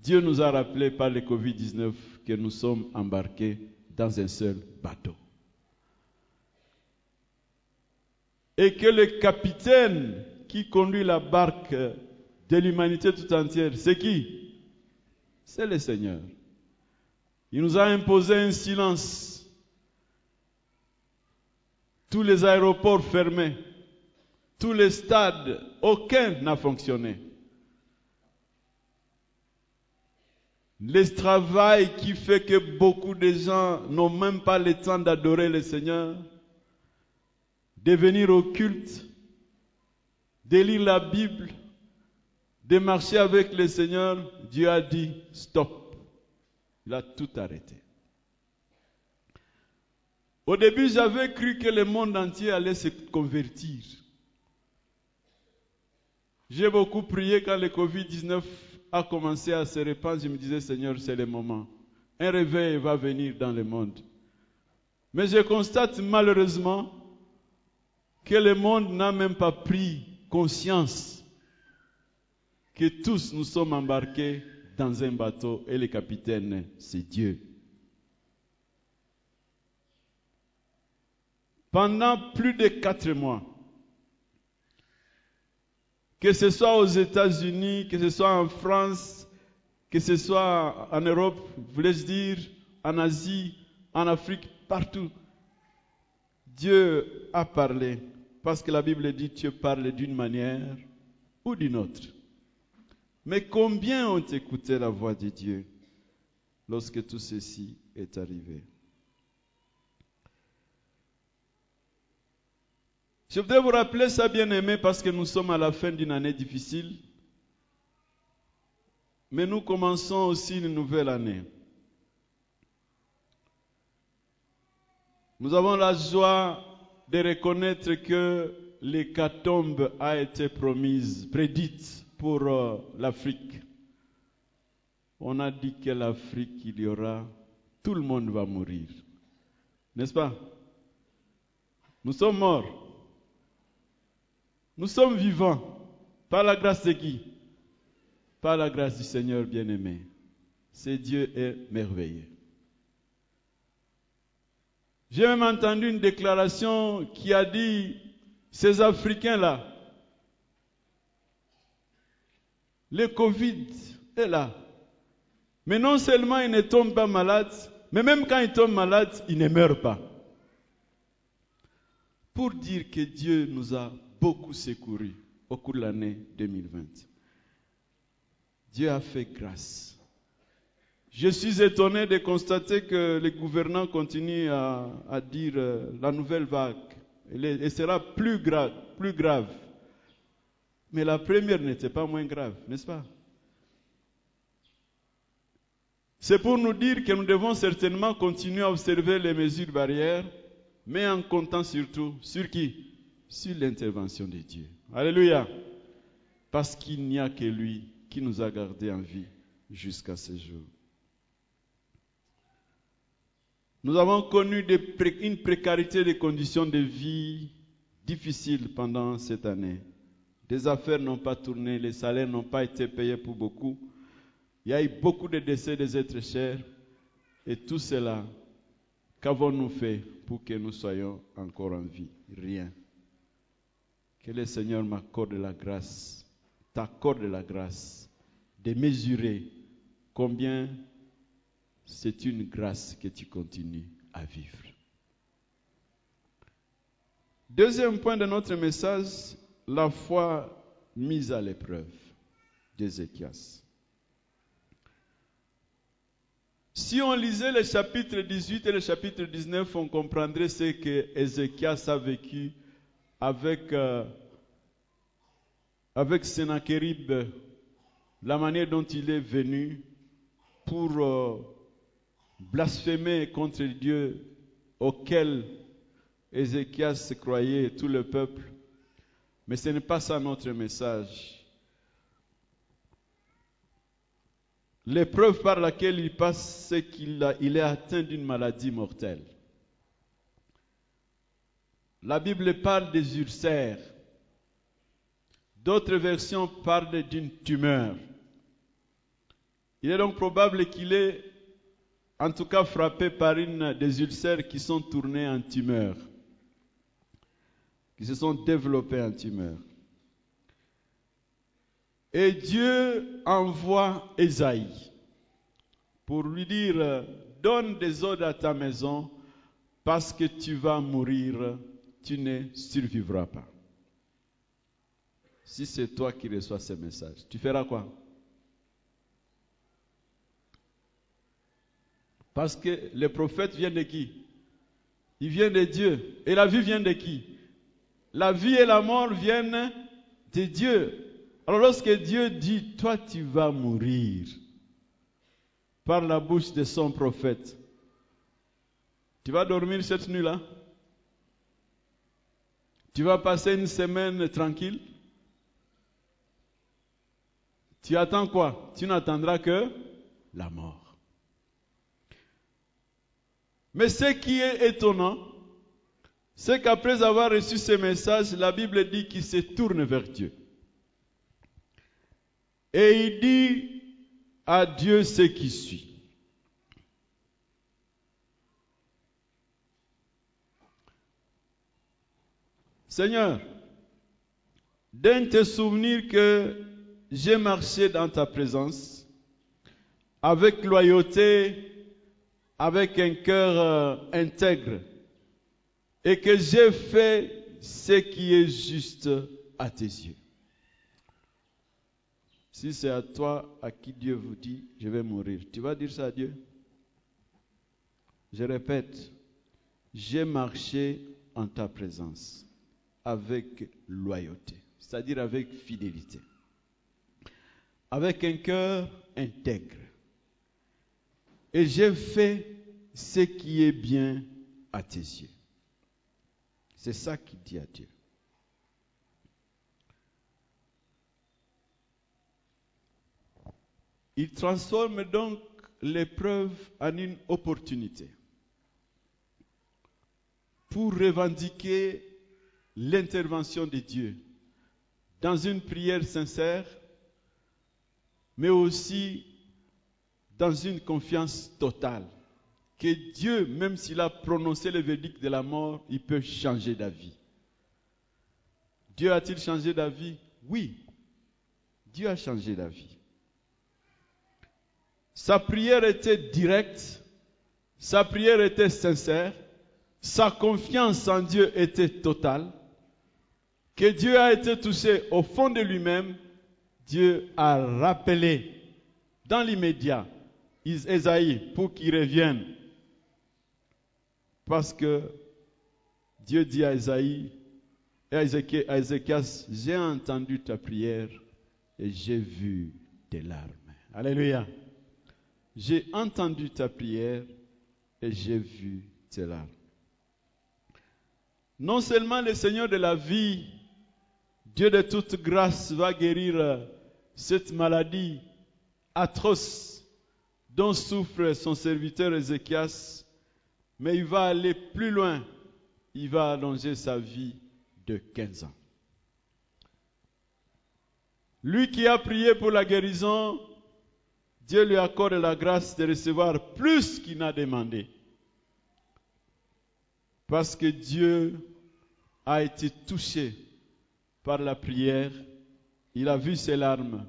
Dieu 0.03 0.19
nous 0.19 0.41
a 0.41 0.51
rappelé 0.51 0.91
par 0.91 1.09
le 1.09 1.21
Covid-19 1.21 1.93
que 2.25 2.33
nous 2.33 2.49
sommes 2.49 2.87
embarqués 2.93 3.57
dans 3.95 4.19
un 4.19 4.27
seul 4.27 4.57
bateau. 4.83 5.15
Et 8.57 8.75
que 8.75 8.87
le 8.87 9.19
capitaine 9.19 10.25
qui 10.49 10.69
conduit 10.69 11.05
la 11.05 11.21
barque 11.21 11.73
de 11.73 12.57
l'humanité 12.57 13.13
tout 13.13 13.33
entière, 13.33 13.71
c'est 13.77 13.97
qui? 13.97 14.51
C'est 15.45 15.65
le 15.65 15.79
Seigneur. 15.79 16.19
Il 17.53 17.61
nous 17.61 17.77
a 17.77 17.85
imposé 17.85 18.35
un 18.35 18.51
silence. 18.51 19.49
Tous 22.09 22.23
les 22.23 22.43
aéroports 22.43 23.05
fermés, 23.05 23.55
tous 24.59 24.73
les 24.73 24.89
stades, 24.89 25.61
aucun 25.81 26.41
n'a 26.41 26.57
fonctionné. 26.57 27.17
Le 30.85 31.05
travail 31.15 31.95
qui 31.95 32.13
fait 32.13 32.43
que 32.43 32.77
beaucoup 32.77 33.15
de 33.15 33.31
gens 33.31 33.87
n'ont 33.87 34.09
même 34.09 34.41
pas 34.41 34.59
le 34.59 34.73
temps 34.73 34.99
d'adorer 34.99 35.47
le 35.47 35.61
Seigneur, 35.61 36.13
de 37.77 37.95
venir 37.95 38.29
au 38.29 38.43
culte, 38.43 39.05
de 40.43 40.57
lire 40.57 40.81
la 40.81 40.99
Bible, 40.99 41.49
de 42.65 42.79
marcher 42.79 43.17
avec 43.17 43.53
le 43.53 43.69
Seigneur, 43.69 44.29
Dieu 44.51 44.69
a 44.69 44.81
dit 44.81 45.13
stop. 45.31 45.95
Il 46.85 46.93
a 46.93 47.01
tout 47.01 47.29
arrêté. 47.37 47.75
Au 50.45 50.57
début, 50.57 50.89
j'avais 50.89 51.33
cru 51.33 51.57
que 51.59 51.69
le 51.69 51.85
monde 51.85 52.17
entier 52.17 52.51
allait 52.51 52.75
se 52.75 52.89
convertir. 52.89 53.81
J'ai 56.49 56.69
beaucoup 56.69 57.03
prié 57.03 57.41
quand 57.41 57.55
le 57.55 57.69
Covid-19 57.69 58.43
a 58.93 59.01
commencé 59.01 59.51
à 59.51 59.65
se 59.65 59.79
répandre. 59.79 60.21
Je 60.21 60.27
me 60.27 60.37
disais, 60.37 60.61
Seigneur, 60.61 60.95
c'est 60.99 61.15
le 61.15 61.25
moment. 61.25 61.67
Un 62.19 62.29
réveil 62.29 62.77
va 62.77 62.95
venir 62.95 63.35
dans 63.35 63.51
le 63.51 63.63
monde. 63.63 63.99
Mais 65.11 65.25
je 65.27 65.39
constate 65.39 65.99
malheureusement 65.99 66.91
que 68.23 68.35
le 68.35 68.53
monde 68.53 68.93
n'a 68.93 69.11
même 69.11 69.33
pas 69.33 69.51
pris 69.51 70.05
conscience 70.29 71.25
que 72.75 72.87
tous 73.01 73.33
nous 73.33 73.43
sommes 73.43 73.73
embarqués 73.73 74.43
dans 74.77 75.03
un 75.03 75.11
bateau 75.11 75.63
et 75.67 75.77
le 75.77 75.87
capitaine, 75.87 76.65
c'est 76.77 77.07
Dieu. 77.07 77.39
Pendant 81.71 82.31
plus 82.33 82.53
de 82.53 82.67
quatre 82.67 83.09
mois, 83.11 83.43
que 86.23 86.31
ce 86.31 86.49
soit 86.49 86.77
aux 86.77 86.85
États-Unis, 86.85 87.89
que 87.91 87.99
ce 87.99 88.09
soit 88.09 88.33
en 88.33 88.47
France, 88.47 89.27
que 89.91 89.99
ce 89.99 90.15
soit 90.15 90.87
en 90.89 91.01
Europe, 91.01 91.37
voulais-je 91.73 92.05
dire, 92.05 92.37
en 92.81 92.97
Asie, 92.97 93.53
en 93.93 94.07
Afrique, 94.07 94.47
partout, 94.69 95.11
Dieu 96.47 97.29
a 97.33 97.43
parlé. 97.43 97.99
Parce 98.41 98.63
que 98.63 98.71
la 98.71 98.81
Bible 98.81 99.11
dit 99.11 99.27
Dieu 99.27 99.51
parle 99.51 99.91
d'une 99.91 100.15
manière 100.15 100.77
ou 101.43 101.57
d'une 101.57 101.75
autre. 101.75 102.01
Mais 103.25 103.43
combien 103.43 104.09
ont 104.09 104.25
écouté 104.25 104.79
la 104.79 104.87
voix 104.87 105.15
de 105.15 105.27
Dieu 105.27 105.65
lorsque 106.69 107.05
tout 107.05 107.19
ceci 107.19 107.75
est 107.97 108.17
arrivé? 108.17 108.63
Je 113.29 113.39
voudrais 113.39 113.59
vous 113.59 113.69
rappeler 113.69 114.09
ça, 114.09 114.27
bien 114.27 114.49
aimé, 114.51 114.77
parce 114.77 115.01
que 115.01 115.09
nous 115.09 115.25
sommes 115.25 115.49
à 115.49 115.57
la 115.57 115.71
fin 115.71 115.91
d'une 115.91 116.11
année 116.11 116.33
difficile. 116.33 116.97
Mais 119.31 119.47
nous 119.47 119.61
commençons 119.61 120.27
aussi 120.27 120.59
une 120.59 120.73
nouvelle 120.73 121.09
année. 121.09 121.43
Nous 125.39 125.53
avons 125.53 125.75
la 125.75 125.93
joie 125.93 126.63
de 127.07 127.19
reconnaître 127.27 127.95
que 127.95 128.53
l'hécatombe 128.81 129.91
a 129.99 130.17
été 130.17 130.49
promise, 130.49 131.25
prédite 131.25 132.05
pour 132.17 132.43
euh, 132.43 132.77
l'Afrique. 132.97 133.59
On 135.19 135.39
a 135.39 135.49
dit 135.51 135.73
que 135.83 135.89
l'Afrique, 135.89 136.61
il 136.65 136.79
y 136.79 136.85
aura, 136.85 137.25
tout 137.81 137.93
le 137.93 138.01
monde 138.01 138.29
va 138.29 138.45
mourir. 138.45 138.87
N'est-ce 139.95 140.13
pas? 140.13 140.33
Nous 142.03 142.13
sommes 142.13 142.37
morts. 142.37 142.82
Nous 144.77 144.87
sommes 144.87 145.17
vivants 145.17 145.79
par 146.29 146.43
la 146.43 146.55
grâce 146.55 146.83
de 146.85 146.93
qui? 146.93 147.21
Par 148.41 148.57
la 148.57 148.69
grâce 148.69 148.97
du 148.97 149.03
Seigneur 149.03 149.43
bien-aimé. 149.43 150.01
C'est 150.71 150.97
Dieu 150.97 151.31
est 151.37 151.71
merveilleux. 151.71 152.27
J'ai 155.11 155.27
même 155.27 155.43
entendu 155.43 155.89
une 155.89 155.99
déclaration 155.99 157.05
qui 157.13 157.33
a 157.33 157.45
dit, 157.45 157.95
ces 158.49 158.81
Africains-là, 158.81 159.63
le 162.89 163.07
Covid 163.07 163.67
est 164.17 164.27
là. 164.27 164.51
Mais 165.67 165.77
non 165.77 165.99
seulement 165.99 166.39
ils 166.39 166.49
ne 166.49 166.61
tombent 166.61 166.95
pas 166.95 167.05
malades, 167.05 167.53
mais 167.91 168.01
même 168.01 168.25
quand 168.25 168.39
ils 168.39 168.51
tombent 168.51 168.73
malades, 168.73 169.23
ils 169.29 169.37
ne 169.37 169.47
meurent 169.47 169.81
pas. 169.81 169.99
Pour 172.33 172.51
dire 172.51 172.89
que 172.89 173.01
Dieu 173.01 173.45
nous 173.45 173.75
a 173.75 173.91
beaucoup 174.23 174.53
secourus 174.53 175.17
au 175.49 175.57
cours 175.57 175.73
de 175.73 175.81
l'année 175.81 176.17
2020. 176.37 176.85
Dieu 178.71 178.89
a 178.89 179.01
fait 179.01 179.25
grâce. 179.25 179.99
Je 181.11 181.27
suis 181.27 181.61
étonné 181.61 182.07
de 182.07 182.17
constater 182.19 182.85
que 182.85 183.19
les 183.21 183.31
gouvernants 183.31 183.85
continuent 183.85 184.49
à, 184.49 185.19
dire 185.29 185.55
euh, 185.57 185.91
la 186.01 186.13
nouvelle 186.13 186.45
vague 186.45 186.77
elle, 187.33 187.69
sera 187.69 187.99
plus 187.99 188.39
grave, 188.39 188.71
plus 188.97 189.11
grave. 189.11 189.47
Mais 190.93 191.03
la 191.03 191.19
première 191.19 191.59
n'était 191.59 191.89
pas 191.89 192.05
moins 192.05 192.23
grave, 192.23 192.55
n'est-ce 192.69 192.85
pas? 192.85 193.03
C'est 196.19 196.39
pour 196.39 196.57
nous 196.57 196.73
dire 196.73 197.03
que 197.03 197.11
nous 197.11 197.25
devons 197.25 197.53
certainement 197.53 198.13
continuer 198.13 198.61
à 198.61 198.71
observer 198.71 199.19
les 199.19 199.33
mesures 199.33 199.73
barrières, 199.73 200.23
mais 200.87 201.05
en 201.05 201.21
comptant 201.21 201.65
surtout 201.65 202.15
sur 202.21 202.49
qui? 202.49 202.92
Sur 203.33 203.55
l'intervention 203.57 204.27
de 204.27 204.37
Dieu. 204.37 204.69
Alléluia. 204.93 205.47
Parce 206.51 206.75
qu'il 206.75 207.01
n'y 207.07 207.17
a 207.17 207.29
que 207.31 207.43
lui 207.45 207.91
qui 208.09 208.21
nous 208.21 208.41
a 208.41 208.51
gardés 208.51 208.91
en 208.91 209.01
vie 209.01 209.25
jusqu'à 209.71 210.15
ce 210.15 210.37
jour. 210.37 210.61
Nous 213.83 213.97
avons 213.97 214.21
connu 214.29 214.63
une 215.21 215.37
précarité 215.37 216.03
des 216.03 216.17
conditions 216.17 216.67
de 216.67 216.77
vie 216.77 217.49
difficiles 218.05 218.71
pendant 218.75 219.17
cette 219.17 219.45
année 219.47 219.81
Les 220.49 220.67
affaires 220.67 220.99
n'ont 220.99 221.17
pas 221.17 221.35
tourné, 221.35 221.79
les 221.79 221.91
salaires 221.91 222.27
n'ont 222.27 222.43
pas 222.43 222.63
été 222.63 222.87
payés 222.87 223.17
pour 223.17 223.35
beaucoup. 223.35 223.79
Il 224.63 224.69
y 224.69 224.73
a 224.75 224.83
eu 224.83 224.89
beaucoup 225.01 225.27
de 225.27 225.39
décès 225.39 225.75
des 225.75 225.97
êtres 225.97 226.21
chers. 226.21 226.59
Et 227.47 227.55
tout 227.55 227.79
cela, 227.79 228.23
qu'avons-nous 229.19 229.69
fait 229.69 230.03
pour 230.27 230.43
que 230.43 230.53
nous 230.53 230.71
soyons 230.71 231.19
encore 231.35 231.71
en 231.73 231.81
vie? 231.81 232.09
Rien. 232.37 232.71
Que 234.23 234.31
le 234.31 234.45
Seigneur 234.45 234.83
m'accorde 234.85 235.33
la 235.33 235.51
grâce, 235.51 236.25
t'accorde 236.73 237.23
la 237.23 237.43
grâce 237.43 238.09
de 238.63 238.73
mesurer 238.73 239.43
combien 240.13 240.69
c'est 241.85 242.23
une 242.23 242.43
grâce 242.43 242.97
que 243.01 243.09
tu 243.09 243.25
continues 243.25 243.89
à 244.13 244.23
vivre. 244.23 244.57
Deuxième 247.49 247.99
point 247.99 248.15
de 248.15 248.25
notre 248.25 248.55
message, 248.55 249.35
la 249.67 249.89
foi 249.89 250.49
mise 250.95 251.29
à 251.31 251.41
l'épreuve 251.41 251.93
d'Ézéchias. 252.77 253.61
Si 256.73 257.01
on 257.01 257.13
lisait 257.13 257.51
le 257.51 257.63
chapitre 257.63 258.21
18 258.21 258.65
et 258.65 258.71
le 258.71 258.79
chapitre 258.79 259.25
19, 259.25 259.75
on 259.75 259.89
comprendrait 259.89 260.49
ce 260.49 260.71
que 260.71 261.09
Ézéchias 261.13 261.83
a 261.87 261.97
vécu 261.97 262.53
avec, 263.23 263.71
euh, 263.71 264.03
la 268.21 268.37
manière 268.37 268.67
dont 268.67 268.83
il 268.83 269.09
est 269.09 269.21
venu 269.21 269.81
pour 270.65 270.91
euh, 270.97 271.39
blasphémer 272.37 273.31
contre 273.31 273.63
Dieu 273.63 274.25
auquel 274.77 275.45
Ézéchias 276.33 277.13
croyait 277.21 277.69
tout 277.69 277.87
le 277.87 278.03
peuple. 278.03 278.41
Mais 279.47 279.55
ce 279.55 279.69
n'est 279.69 279.79
pas 279.79 280.01
ça 280.01 280.19
notre 280.19 280.51
message. 280.51 281.45
L'épreuve 284.85 285.41
par 285.41 285.61
laquelle 285.61 285.97
il 285.97 286.13
passe, 286.13 286.67
c'est 286.67 286.83
qu'il 286.83 287.25
il 287.39 287.55
est 287.55 287.61
atteint 287.61 288.03
d'une 288.03 288.25
maladie 288.25 288.71
mortelle. 288.71 289.23
La 292.03 292.19
Bible 292.19 292.61
parle 292.61 292.91
des 292.91 293.17
ulcères. 293.17 293.79
D'autres 295.55 295.95
versions 295.95 296.47
parlent 296.47 297.03
d'une 297.03 297.29
tumeur. 297.43 297.95
Il 299.81 299.89
est 299.89 299.97
donc 299.97 300.15
probable 300.15 300.65
qu'il 300.65 300.91
ait 300.91 301.23
en 302.19 302.31
tout 302.31 302.45
cas 302.45 302.65
frappé 302.65 303.09
par 303.09 303.37
une 303.37 303.73
des 303.73 304.01
ulcères 304.01 304.47
qui 304.47 304.59
sont 304.59 304.81
tournés 304.81 305.27
en 305.27 305.41
tumeur, 305.41 305.95
qui 307.97 308.05
se 308.05 308.15
sont 308.15 308.33
développés 308.33 309.01
en 309.01 309.11
tumeur. 309.11 309.57
Et 312.11 312.33
Dieu 312.33 313.21
envoie 313.25 314.13
Esaïe 314.17 314.91
pour 316.05 316.23
lui 316.23 316.45
dire, 316.45 317.05
donne 317.41 317.79
des 317.79 318.03
ordres 318.03 318.25
à 318.25 318.33
ta 318.33 318.53
maison 318.53 319.09
parce 319.83 320.13
que 320.13 320.25
tu 320.25 320.53
vas 320.55 320.79
mourir, 320.79 321.57
tu 322.03 322.17
ne 322.17 322.43
survivras 322.53 323.25
pas. 323.25 323.47
Si 325.43 325.65
c'est 325.65 325.87
toi 325.89 326.11
qui 326.11 326.27
reçois 326.27 326.59
ce 326.59 326.73
message, 326.73 327.17
tu 327.29 327.37
feras 327.37 327.63
quoi? 327.63 327.87
Parce 332.33 332.55
que 332.55 332.89
le 332.95 333.07
prophète 333.09 333.55
vient 333.55 333.69
de 333.69 333.83
qui? 333.83 334.25
Il 335.19 335.29
vient 335.29 335.51
de 335.51 335.63
Dieu. 335.63 336.21
Et 336.25 336.35
la 336.35 336.47
vie 336.47 336.61
vient 336.61 336.79
de 336.79 336.91
qui? 336.91 337.23
La 338.13 338.31
vie 338.31 338.55
et 338.55 338.65
la 338.65 338.81
mort 338.81 339.13
viennent 339.13 339.71
de 340.33 340.45
Dieu. 340.45 340.99
Alors 341.45 341.59
lorsque 341.59 341.89
Dieu 341.89 342.29
dit, 342.29 342.75
toi 342.77 342.97
tu 342.97 343.21
vas 343.21 343.51
mourir 343.51 344.27
par 345.85 346.01
la 346.01 346.19
bouche 346.19 346.53
de 346.53 346.63
son 346.63 346.91
prophète, 346.91 347.57
tu 349.23 349.31
vas 349.31 349.45
dormir 349.45 349.83
cette 349.83 350.07
nuit-là? 350.07 350.41
Tu 352.93 353.03
vas 353.03 353.17
passer 353.17 353.55
une 353.55 353.67
semaine 353.67 354.29
tranquille 354.29 354.79
Tu 357.81 357.97
attends 357.97 358.27
quoi? 358.27 358.71
Tu 358.77 358.85
n'attendras 358.85 359.39
que 359.39 359.71
la 360.33 360.49
mort. 360.49 360.95
Mais 363.73 363.89
ce 363.89 364.13
qui 364.13 364.39
est 364.39 364.69
étonnant, 364.69 365.17
c'est 366.35 366.61
qu'après 366.61 367.01
avoir 367.01 367.31
reçu 367.31 367.57
ce 367.57 367.71
message, 367.71 368.33
la 368.33 368.51
Bible 368.51 368.89
dit 368.89 369.07
qu'il 369.07 369.23
se 369.23 369.37
tourne 369.37 369.83
vers 369.83 370.03
Dieu. 370.03 370.31
Et 372.73 373.05
il 373.05 373.19
dit 373.19 373.83
à 374.45 374.65
Dieu 374.65 375.03
ce 375.03 375.23
qui 375.23 375.49
suit. 375.49 375.92
Seigneur, 382.93 383.41
donne 384.93 385.27
te 385.27 385.43
souvenir 385.43 386.07
que 386.09 386.55
j'ai 387.09 387.37
marché 387.37 387.89
dans 387.89 388.07
ta 388.07 388.27
présence 388.27 389.07
avec 390.21 390.63
loyauté, 390.63 391.87
avec 392.59 392.99
un 392.99 393.15
cœur 393.15 393.59
euh, 393.59 393.95
intègre, 394.13 394.79
et 396.05 396.19
que 396.19 396.37
j'ai 396.37 396.71
fait 396.71 397.47
ce 397.61 397.93
qui 397.93 398.31
est 398.31 398.47
juste 398.47 399.09
à 399.57 399.71
tes 399.71 399.85
yeux. 399.85 400.15
Si 402.51 402.75
c'est 402.75 402.91
à 402.91 403.01
toi 403.01 403.57
à 403.63 403.71
qui 403.71 403.91
Dieu 403.91 404.13
vous 404.13 404.35
dit, 404.35 404.65
je 404.79 404.87
vais 404.87 405.01
mourir, 405.01 405.41
tu 405.51 405.61
vas 405.61 405.73
dire 405.73 405.91
ça 405.91 406.05
à 406.05 406.11
Dieu? 406.11 406.31
Je 408.31 408.43
répète, 408.43 409.11
j'ai 409.95 410.25
marché 410.25 411.01
en 411.33 411.47
ta 411.47 411.67
présence 411.67 412.45
avec 413.05 413.69
loyauté, 413.87 414.55
c'est-à-dire 414.79 415.19
avec 415.19 415.49
fidélité, 415.49 416.19
avec 417.91 418.23
un 418.23 418.37
cœur 418.37 418.89
intègre. 419.15 419.75
Et 421.51 421.65
j'ai 421.65 421.93
fait 421.93 422.47
ce 422.93 423.19
qui 423.21 423.63
est 423.63 423.71
bien 423.71 424.23
à 424.71 424.81
tes 424.81 424.99
yeux. 424.99 425.29
C'est 426.75 426.93
ça 426.93 427.17
qu'il 427.17 427.39
dit 427.39 427.59
à 427.59 427.65
Dieu. 427.65 427.87
Il 434.15 434.31
transforme 434.31 435.03
donc 435.05 435.39
l'épreuve 435.81 436.53
en 436.79 436.95
une 436.97 437.17
opportunité 437.27 438.09
pour 440.69 440.93
revendiquer 440.93 442.12
l'intervention 442.75 443.67
de 443.67 443.79
Dieu 443.79 444.15
dans 445.21 445.37
une 445.37 445.61
prière 445.61 446.03
sincère, 446.03 446.65
mais 448.35 448.49
aussi 448.49 449.25
dans 450.37 450.53
une 450.53 450.79
confiance 450.79 451.51
totale 451.59 452.05
que 452.77 453.11
Dieu, 453.13 453.45
même 453.45 453.77
s'il 453.77 454.01
a 454.01 454.09
prononcé 454.09 454.69
le 454.71 454.81
verdict 454.81 455.21
de 455.21 455.29
la 455.29 455.41
mort, 455.41 455.85
il 455.89 456.01
peut 456.01 456.19
changer 456.19 456.75
d'avis. 456.75 457.13
Dieu 458.97 459.13
a-t-il 459.13 459.37
changé 459.37 459.73
d'avis? 459.73 460.17
Oui, 460.49 460.85
Dieu 461.85 462.09
a 462.09 462.15
changé 462.15 462.55
d'avis. 462.55 462.97
Sa 465.13 465.39
prière 465.39 465.83
était 465.85 466.17
directe, 466.17 467.01
sa 467.77 468.03
prière 468.03 468.41
était 468.41 468.69
sincère, 468.69 469.33
sa 470.01 470.31
confiance 470.31 471.07
en 471.07 471.21
Dieu 471.21 471.57
était 471.57 471.87
totale, 471.87 472.51
que 473.75 473.89
Dieu 473.91 474.19
a 474.19 474.33
été 474.33 474.59
touché 474.59 475.03
au 475.11 475.23
fond 475.23 475.49
de 475.49 475.61
lui-même, 475.61 476.15
Dieu 476.85 477.29
a 477.37 477.57
rappelé 477.57 478.51
dans 479.25 479.41
l'immédiat 479.41 480.05
Isaïe 480.65 481.51
pour 481.55 481.73
qu'il 481.73 481.95
revienne. 481.95 482.43
Parce 484.45 484.73
que 484.73 485.01
Dieu 486.19 486.45
dit 486.45 486.63
à 486.63 486.73
Isaïe 486.73 487.31
et 488.11 488.17
à 488.17 488.77
Ézéchias, 488.77 489.47
j'ai 489.49 489.77
entendu 489.77 490.39
ta 490.39 490.57
prière 490.57 491.09
et 491.79 491.89
j'ai 491.89 492.17
vu 492.17 492.73
tes 493.09 493.21
larmes. 493.21 493.51
Alléluia. 493.93 494.45
J'ai 495.55 495.85
entendu 495.93 496.49
ta 496.49 496.67
prière 496.69 497.23
et 498.01 498.11
j'ai 498.11 498.37
vu 498.37 498.83
tes 499.09 499.25
larmes. 499.25 499.47
Non 501.59 501.79
seulement 501.79 502.21
le 502.21 502.33
Seigneur 502.33 502.67
de 502.67 502.75
la 502.75 502.95
vie, 502.95 503.45
Dieu 504.55 504.69
de 504.69 504.81
toute 504.81 505.15
grâce, 505.21 505.71
va 505.71 505.93
guérir 505.93 506.59
cette 507.15 507.51
maladie 507.51 508.21
atroce 508.93 509.83
dont 510.49 510.73
souffre 510.73 511.33
son 511.33 511.55
serviteur 511.55 512.13
Ézéchias, 512.13 513.03
mais 513.79 513.97
il 513.97 514.05
va 514.05 514.25
aller 514.25 514.53
plus 514.53 514.91
loin. 514.91 515.25
Il 515.95 516.09
va 516.09 516.33
allonger 516.33 516.75
sa 516.75 516.97
vie 516.99 517.35
de 517.87 517.97
15 517.97 518.43
ans. 518.45 518.53
Lui 521.43 521.69
qui 521.71 521.87
a 521.87 521.97
prié 521.97 522.35
pour 522.35 522.51
la 522.51 522.63
guérison, 522.63 523.39
Dieu 524.41 524.63
lui 524.63 524.77
accorde 524.77 525.13
la 525.13 525.35
grâce 525.35 525.75
de 525.75 525.87
recevoir 525.87 526.53
plus 526.53 526.99
qu'il 526.99 527.17
n'a 527.17 527.33
demandé. 527.33 527.87
Parce 530.27 530.55
que 530.55 530.67
Dieu 530.67 531.39
a 532.25 532.43
été 532.43 532.69
touché 532.69 533.35
par 534.23 534.41
la 534.41 534.55
prière, 534.55 535.11
il 535.93 536.07
a 536.07 536.17
vu 536.17 536.35
ses 536.35 536.55
larmes, 536.55 537.05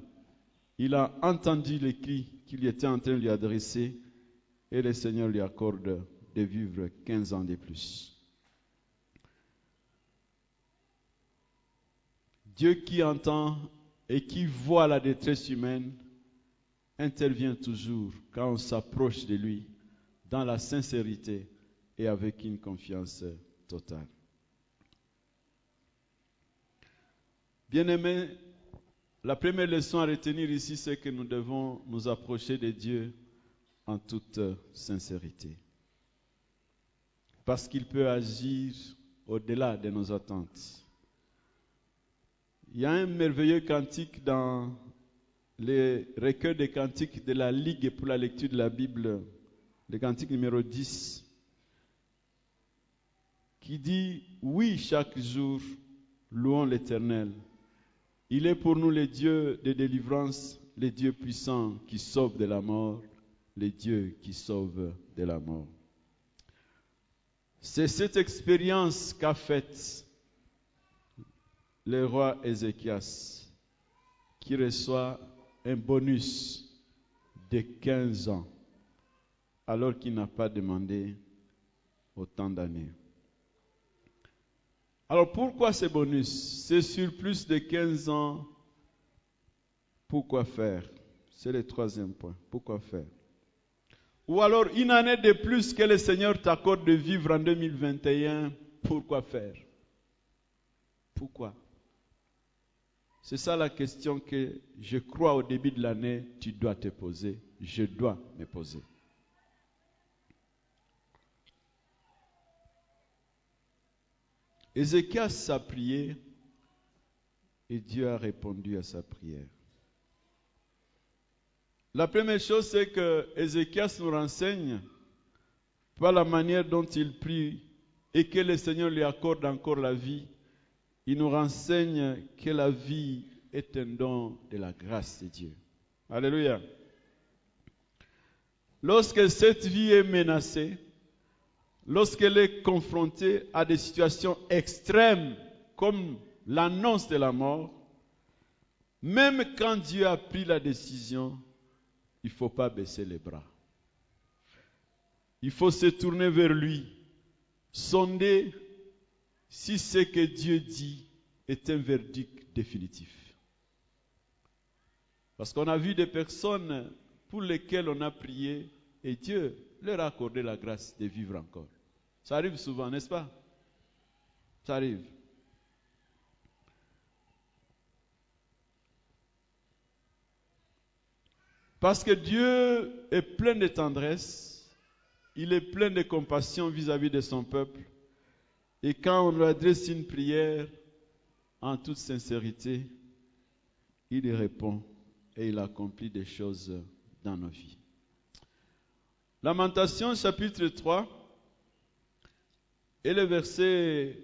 il 0.77 0.93
a 0.93 1.17
entendu 1.21 1.79
les 1.79 1.97
cris 1.97 2.27
qu'il 2.45 2.65
était 2.65 2.87
en 2.87 2.99
train 2.99 3.13
de 3.13 3.17
lui 3.19 3.29
adresser, 3.29 3.99
et 4.71 4.81
le 4.81 4.93
Seigneur 4.93 5.29
lui 5.29 5.41
accorde 5.41 6.05
de 6.35 6.41
vivre 6.41 6.89
15 7.05 7.33
ans 7.33 7.43
de 7.43 7.55
plus. 7.55 8.11
Dieu 12.55 12.75
qui 12.75 13.01
entend 13.03 13.57
et 14.07 14.25
qui 14.25 14.45
voit 14.45 14.87
la 14.87 14.99
détresse 14.99 15.49
humaine 15.49 15.93
intervient 16.97 17.55
toujours 17.55 18.13
quand 18.31 18.53
on 18.53 18.57
s'approche 18.57 19.25
de 19.25 19.35
lui 19.35 19.67
dans 20.29 20.45
la 20.45 20.57
sincérité 20.57 21.49
et 21.97 22.07
avec 22.07 22.43
une 22.43 22.59
confiance 22.59 23.23
totale. 23.67 24.07
Bien-aimés, 27.69 28.29
la 29.23 29.35
première 29.35 29.67
leçon 29.67 29.99
à 29.99 30.05
retenir 30.05 30.49
ici, 30.49 30.77
c'est 30.77 30.97
que 30.97 31.09
nous 31.09 31.23
devons 31.23 31.81
nous 31.87 32.07
approcher 32.07 32.57
de 32.57 32.69
Dieu 32.69 33.13
en 33.87 33.97
toute 33.97 34.39
sincérité. 34.73 35.57
Parce 37.43 37.67
qu'il 37.67 37.85
peut 37.85 38.07
agir 38.07 38.73
au-delà 39.27 39.77
de 39.77 39.89
nos 39.89 40.11
attentes. 40.11 40.85
Il 42.73 42.81
y 42.81 42.85
a 42.85 42.91
un 42.91 43.05
merveilleux 43.07 43.61
cantique 43.61 44.23
dans 44.23 44.71
les 45.57 46.07
recueils 46.17 46.55
des 46.55 46.69
cantiques 46.69 47.25
de 47.25 47.33
la 47.33 47.51
Ligue 47.51 47.89
pour 47.91 48.07
la 48.07 48.17
lecture 48.17 48.49
de 48.49 48.57
la 48.57 48.69
Bible, 48.69 49.23
le 49.89 49.99
cantique 49.99 50.29
numéro 50.29 50.61
10, 50.61 51.23
qui 53.59 53.79
dit 53.79 54.23
Oui, 54.41 54.77
chaque 54.77 55.17
jour, 55.17 55.61
louons 56.31 56.65
l'Éternel. 56.65 57.31
Il 58.29 58.47
est 58.47 58.55
pour 58.55 58.75
nous 58.75 58.89
le 58.89 59.05
Dieu 59.05 59.59
de 59.63 59.73
délivrance, 59.73 60.59
le 60.77 60.89
Dieu 60.89 61.13
puissant 61.13 61.77
qui 61.87 61.99
sauve 61.99 62.37
de 62.37 62.45
la 62.45 62.59
mort, 62.59 63.01
le 63.55 63.69
Dieu 63.69 64.17
qui 64.21 64.33
sauve 64.33 64.93
de 65.15 65.23
la 65.23 65.39
mort. 65.39 65.67
C'est 67.59 67.87
cette 67.87 68.17
expérience 68.17 69.13
qu'a 69.13 69.33
faite 69.33 70.05
le 71.85 72.05
roi 72.05 72.39
Ézéchias 72.43 73.45
qui 74.39 74.55
reçoit 74.55 75.19
un 75.63 75.75
bonus 75.75 76.67
de 77.51 77.61
15 77.61 78.29
ans 78.29 78.47
alors 79.67 79.97
qu'il 79.97 80.13
n'a 80.13 80.27
pas 80.27 80.49
demandé 80.49 81.15
autant 82.15 82.49
d'années. 82.49 82.91
Alors 85.07 85.31
pourquoi 85.31 85.71
ce 85.71 85.85
bonus? 85.85 86.65
C'est 86.67 86.81
sur 86.81 87.15
plus 87.15 87.47
de 87.47 87.57
15 87.59 88.09
ans. 88.09 88.47
Pourquoi 90.07 90.43
faire? 90.43 90.83
C'est 91.29 91.51
le 91.51 91.65
troisième 91.65 92.13
point. 92.13 92.35
Pourquoi 92.49 92.79
faire? 92.79 93.05
Ou 94.27 94.41
alors 94.41 94.65
une 94.75 94.89
année 94.89 95.17
de 95.17 95.33
plus 95.33 95.73
que 95.73 95.83
le 95.83 95.97
Seigneur 95.97 96.41
t'accorde 96.41 96.85
de 96.85 96.93
vivre 96.93 97.35
en 97.35 97.39
2021. 97.39 98.51
Pourquoi 98.81 99.21
faire? 99.21 99.55
Pourquoi? 101.13 101.53
C'est 103.21 103.37
ça 103.37 103.55
la 103.55 103.69
question 103.69 104.19
que 104.19 104.59
je 104.79 104.97
crois 104.97 105.35
au 105.35 105.43
début 105.43 105.71
de 105.71 105.81
l'année, 105.81 106.25
tu 106.39 106.51
dois 106.51 106.75
te 106.75 106.89
poser. 106.89 107.39
Je 107.59 107.83
dois 107.83 108.17
me 108.37 108.45
poser. 108.45 108.81
Ézéchias 114.75 115.49
a 115.49 115.59
prié 115.59 116.17
et 117.69 117.79
Dieu 117.79 118.09
a 118.09 118.17
répondu 118.17 118.77
à 118.77 118.83
sa 118.83 119.01
prière. 119.01 119.47
La 121.93 122.07
première 122.09 122.41
chose, 122.41 122.69
c'est 122.69 122.91
que 122.91 123.25
Ézéchias 123.37 123.97
nous 124.01 124.11
renseigne 124.11 124.81
par 125.97 126.11
la 126.11 126.25
manière 126.25 126.65
dont 126.65 126.83
il 126.83 127.17
prie 127.17 127.63
et 128.13 128.27
que 128.27 128.39
le 128.39 128.57
Seigneur 128.57 128.89
lui 128.89 129.03
accorde 129.03 129.45
encore 129.45 129.77
la 129.77 129.93
vie. 129.93 130.27
Il 131.05 131.19
nous 131.19 131.29
renseigne 131.29 132.17
que 132.37 132.49
la 132.49 132.69
vie 132.69 133.23
est 133.53 133.77
un 133.77 133.85
don 133.85 134.37
de 134.51 134.57
la 134.57 134.73
grâce 134.73 135.23
de 135.23 135.29
Dieu. 135.29 135.51
Alléluia. 136.09 136.59
Lorsque 138.81 139.29
cette 139.29 139.65
vie 139.65 139.91
est 139.91 140.03
menacée, 140.03 140.77
lorsqu'elle 141.85 142.37
est 142.37 142.61
confrontée 142.63 143.43
à 143.53 143.65
des 143.65 143.77
situations 143.77 144.37
extrêmes 144.49 145.35
comme 145.75 146.17
l'annonce 146.47 147.07
de 147.07 147.17
la 147.17 147.31
mort, 147.31 147.71
même 149.01 149.55
quand 149.57 149.77
Dieu 149.77 150.07
a 150.07 150.17
pris 150.17 150.45
la 150.45 150.59
décision, 150.59 151.37
il 152.23 152.31
ne 152.31 152.35
faut 152.35 152.49
pas 152.49 152.69
baisser 152.69 153.05
les 153.05 153.19
bras. 153.19 153.43
Il 155.41 155.51
faut 155.51 155.69
se 155.69 155.85
tourner 155.87 156.29
vers 156.29 156.53
lui, 156.53 156.85
sonder 157.71 158.51
si 159.47 159.77
ce 159.77 159.99
que 159.99 160.25
Dieu 160.25 160.59
dit 160.59 161.07
est 161.47 161.69
un 161.69 161.77
verdict 161.77 162.55
définitif. 162.55 163.11
Parce 165.37 165.53
qu'on 165.53 165.67
a 165.67 165.77
vu 165.77 165.93
des 165.93 166.07
personnes 166.07 166.91
pour 167.29 167.41
lesquelles 167.41 167.89
on 167.89 168.01
a 168.01 168.09
prié 168.09 168.71
et 169.03 169.15
Dieu 169.15 169.55
leur 169.81 169.99
a 169.99 170.07
accordé 170.07 170.41
la 170.41 170.57
grâce 170.57 170.97
de 170.97 171.05
vivre 171.05 171.35
encore. 171.35 171.67
Ça 172.25 172.37
arrive 172.37 172.57
souvent, 172.57 172.89
n'est-ce 172.89 173.07
pas? 173.07 173.29
Ça 174.63 174.77
arrive. 174.77 175.05
Parce 181.79 182.03
que 182.03 182.09
Dieu 182.09 183.07
est 183.11 183.21
plein 183.21 183.53
de 183.53 183.67
tendresse, 183.67 184.67
il 185.35 185.53
est 185.53 185.61
plein 185.61 185.91
de 185.91 186.01
compassion 186.01 186.69
vis-à-vis 186.69 187.11
de 187.11 187.21
son 187.21 187.43
peuple. 187.43 187.81
Et 188.81 188.95
quand 188.95 189.27
on 189.27 189.31
lui 189.31 189.43
adresse 189.43 189.87
une 189.87 190.07
prière 190.07 190.67
en 191.61 191.77
toute 191.77 191.97
sincérité, 191.97 192.89
il 194.09 194.25
y 194.25 194.31
répond 194.31 194.81
et 195.37 195.49
il 195.49 195.59
accomplit 195.59 196.09
des 196.09 196.25
choses 196.25 196.73
dans 197.23 197.37
nos 197.37 197.49
vies. 197.49 197.77
Lamentation 199.43 200.15
chapitre 200.15 200.65
3 200.69 201.07
et 203.05 203.13
le 203.13 203.21
verset 203.21 204.17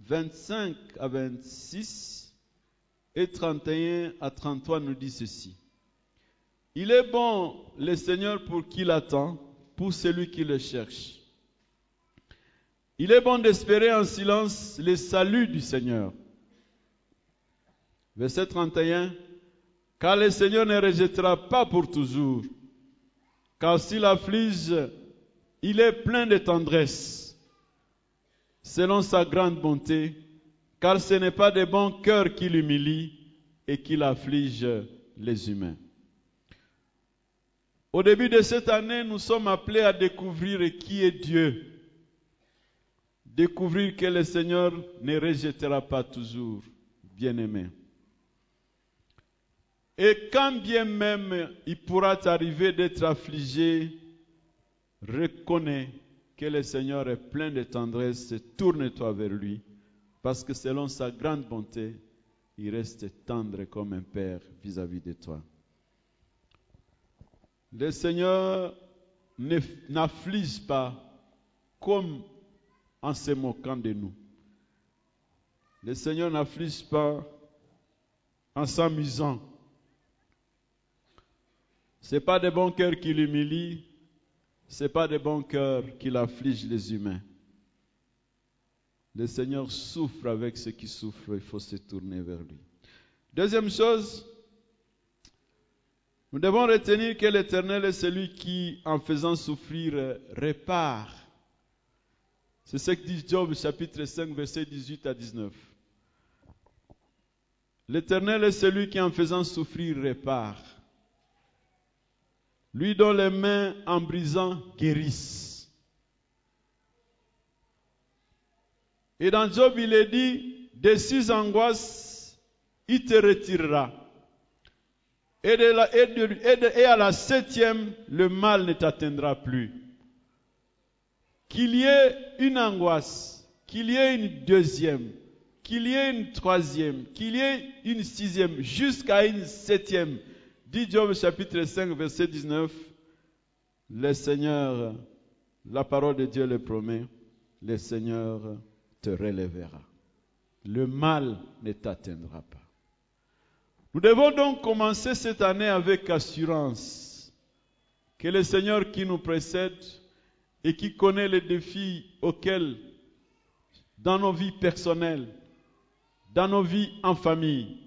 25 0.00 0.76
à 1.00 1.08
26 1.08 2.34
et 3.14 3.26
31 3.26 4.12
à 4.20 4.30
33 4.30 4.80
nous 4.80 4.94
dit 4.94 5.10
ceci. 5.10 5.56
Il 6.74 6.90
est 6.90 7.10
bon 7.10 7.56
le 7.78 7.96
Seigneur 7.96 8.44
pour 8.44 8.68
qui 8.68 8.84
l'attend, 8.84 9.38
pour 9.76 9.94
celui 9.94 10.30
qui 10.30 10.44
le 10.44 10.58
cherche. 10.58 11.20
Il 12.98 13.10
est 13.12 13.22
bon 13.22 13.38
d'espérer 13.38 13.94
en 13.94 14.04
silence 14.04 14.78
le 14.78 14.94
salut 14.94 15.48
du 15.48 15.62
Seigneur. 15.62 16.12
Verset 18.14 18.46
31. 18.46 19.14
Car 19.98 20.16
le 20.16 20.28
Seigneur 20.28 20.66
ne 20.66 20.76
rejettera 20.76 21.48
pas 21.48 21.64
pour 21.64 21.90
toujours. 21.90 22.42
Car 23.58 23.80
s'il 23.80 24.04
afflige, 24.04 24.74
il 25.62 25.80
est 25.80 25.92
plein 26.04 26.26
de 26.26 26.36
tendresse, 26.36 27.23
selon 28.64 29.02
sa 29.02 29.24
grande 29.24 29.60
bonté, 29.60 30.16
car 30.80 31.00
ce 31.00 31.14
n'est 31.14 31.30
pas 31.30 31.50
de 31.50 31.64
bon 31.64 31.92
cœur 32.02 32.34
qui 32.34 32.48
l'humilie 32.48 33.12
et 33.68 33.78
qui 33.78 34.02
afflige 34.02 34.66
les 35.18 35.50
humains. 35.50 35.76
Au 37.92 38.02
début 38.02 38.28
de 38.28 38.40
cette 38.40 38.68
année, 38.68 39.04
nous 39.04 39.20
sommes 39.20 39.46
appelés 39.46 39.82
à 39.82 39.92
découvrir 39.92 40.58
qui 40.78 41.04
est 41.04 41.12
Dieu. 41.12 41.66
Découvrir 43.26 43.94
que 43.96 44.06
le 44.06 44.24
Seigneur 44.24 44.72
ne 45.00 45.18
rejettera 45.18 45.80
pas 45.80 46.02
toujours, 46.02 46.62
bien-aimé. 47.02 47.66
Et 49.96 50.28
quand 50.32 50.60
bien 50.60 50.84
même 50.84 51.50
il 51.66 51.76
pourra 51.76 52.16
t'arriver 52.16 52.72
d'être 52.72 53.04
affligé, 53.04 53.96
reconnais 55.06 55.90
que 56.36 56.46
le 56.46 56.62
Seigneur 56.62 57.08
est 57.08 57.30
plein 57.30 57.50
de 57.50 57.62
tendresse 57.62 58.32
et 58.32 58.40
tourne-toi 58.40 59.12
vers 59.12 59.30
lui, 59.30 59.62
parce 60.22 60.42
que 60.42 60.54
selon 60.54 60.88
sa 60.88 61.10
grande 61.10 61.48
bonté, 61.48 61.96
il 62.58 62.74
reste 62.74 63.24
tendre 63.24 63.64
comme 63.64 63.92
un 63.92 64.02
père 64.02 64.40
vis-à-vis 64.62 65.00
de 65.00 65.12
toi. 65.12 65.42
Le 67.72 67.90
Seigneur 67.90 68.74
n'afflige 69.88 70.64
pas 70.66 70.94
comme 71.80 72.22
en 73.02 73.14
se 73.14 73.32
moquant 73.32 73.76
de 73.76 73.92
nous. 73.92 74.14
Le 75.82 75.94
Seigneur 75.94 76.30
n'afflige 76.30 76.88
pas 76.88 77.26
en 78.54 78.64
s'amusant. 78.64 79.40
Ce 82.00 82.14
n'est 82.14 82.20
pas 82.20 82.38
des 82.38 82.50
bons 82.50 82.70
cœurs 82.70 82.98
qui 83.00 83.12
l'humilient, 83.12 83.84
ce 84.68 84.84
n'est 84.84 84.88
pas 84.88 85.08
des 85.08 85.18
bons 85.18 85.42
cœurs 85.42 85.84
qui 85.98 86.14
affligent 86.16 86.66
les 86.68 86.92
humains. 86.92 87.20
Le 89.14 89.26
Seigneur 89.26 89.70
souffre 89.70 90.26
avec 90.26 90.56
ceux 90.56 90.72
qui 90.72 90.88
souffrent, 90.88 91.34
il 91.34 91.40
faut 91.40 91.60
se 91.60 91.76
tourner 91.76 92.20
vers 92.20 92.40
lui. 92.40 92.58
Deuxième 93.32 93.70
chose, 93.70 94.26
nous 96.32 96.40
devons 96.40 96.66
retenir 96.66 97.16
que 97.16 97.26
l'Éternel 97.26 97.84
est 97.84 97.92
celui 97.92 98.34
qui, 98.34 98.80
en 98.84 98.98
faisant 98.98 99.36
souffrir, 99.36 100.16
répare. 100.30 101.14
C'est 102.64 102.78
ce 102.78 102.90
que 102.90 103.06
dit 103.06 103.24
Job 103.24 103.54
chapitre 103.54 104.04
5, 104.04 104.30
verset 104.30 104.64
18 104.64 105.06
à 105.06 105.14
19. 105.14 105.52
L'Éternel 107.88 108.42
est 108.42 108.52
celui 108.52 108.88
qui, 108.88 109.00
en 109.00 109.12
faisant 109.12 109.44
souffrir, 109.44 109.96
répare. 109.96 110.60
Lui 112.74 112.94
dont 112.94 113.12
les 113.12 113.30
mains 113.30 113.74
en 113.86 114.00
brisant 114.00 114.60
guérissent. 114.76 115.70
Et 119.20 119.30
dans 119.30 119.50
Job, 119.50 119.74
il 119.78 119.92
est 119.92 120.06
dit, 120.06 120.68
des 120.74 120.98
six 120.98 121.30
angoisses, 121.30 122.36
il 122.88 123.04
te 123.04 123.14
retirera. 123.14 123.92
Et, 125.42 125.54
et 125.54 126.84
à 126.84 126.96
la 126.96 127.12
septième, 127.12 127.92
le 128.08 128.28
mal 128.28 128.64
ne 128.64 128.72
t'atteindra 128.72 129.36
plus. 129.42 129.72
Qu'il 131.48 131.76
y 131.76 131.84
ait 131.84 132.16
une 132.40 132.58
angoisse, 132.58 133.48
qu'il 133.66 133.90
y 133.90 133.96
ait 133.96 134.16
une 134.16 134.44
deuxième, 134.44 135.12
qu'il 135.62 135.86
y 135.86 135.94
ait 135.94 136.10
une 136.10 136.32
troisième, 136.32 137.04
qu'il 137.14 137.36
y 137.36 137.40
ait 137.40 137.64
une 137.84 138.02
sixième, 138.02 138.60
jusqu'à 138.62 139.24
une 139.26 139.44
septième. 139.44 140.18
Dit 140.74 140.90
Job 140.90 141.14
chapitre 141.14 141.62
5, 141.62 141.96
verset 141.96 142.26
19, 142.26 142.72
le 143.90 144.12
Seigneur, 144.12 144.96
la 145.70 145.84
parole 145.84 146.16
de 146.16 146.26
Dieu 146.26 146.46
le 146.46 146.58
promet, 146.58 147.06
le 147.62 147.78
Seigneur 147.78 148.40
te 149.00 149.10
relèvera. 149.10 149.80
Le 150.64 150.88
mal 150.88 151.38
ne 151.62 151.70
t'atteindra 151.70 152.42
pas. 152.42 152.58
Nous 153.94 154.00
devons 154.00 154.32
donc 154.32 154.62
commencer 154.62 155.14
cette 155.14 155.42
année 155.42 155.68
avec 155.68 156.10
assurance 156.10 157.32
que 158.18 158.26
le 158.26 158.42
Seigneur 158.42 158.90
qui 158.90 159.06
nous 159.06 159.18
précède 159.18 159.78
et 160.64 160.74
qui 160.74 160.96
connaît 160.96 161.28
les 161.28 161.42
défis 161.42 162.04
auxquels, 162.20 162.76
dans 163.98 164.18
nos 164.18 164.32
vies 164.32 164.58
personnelles, 164.60 165.28
dans 166.32 166.48
nos 166.48 166.64
vies 166.64 166.90
en 167.04 167.14
famille, 167.14 167.78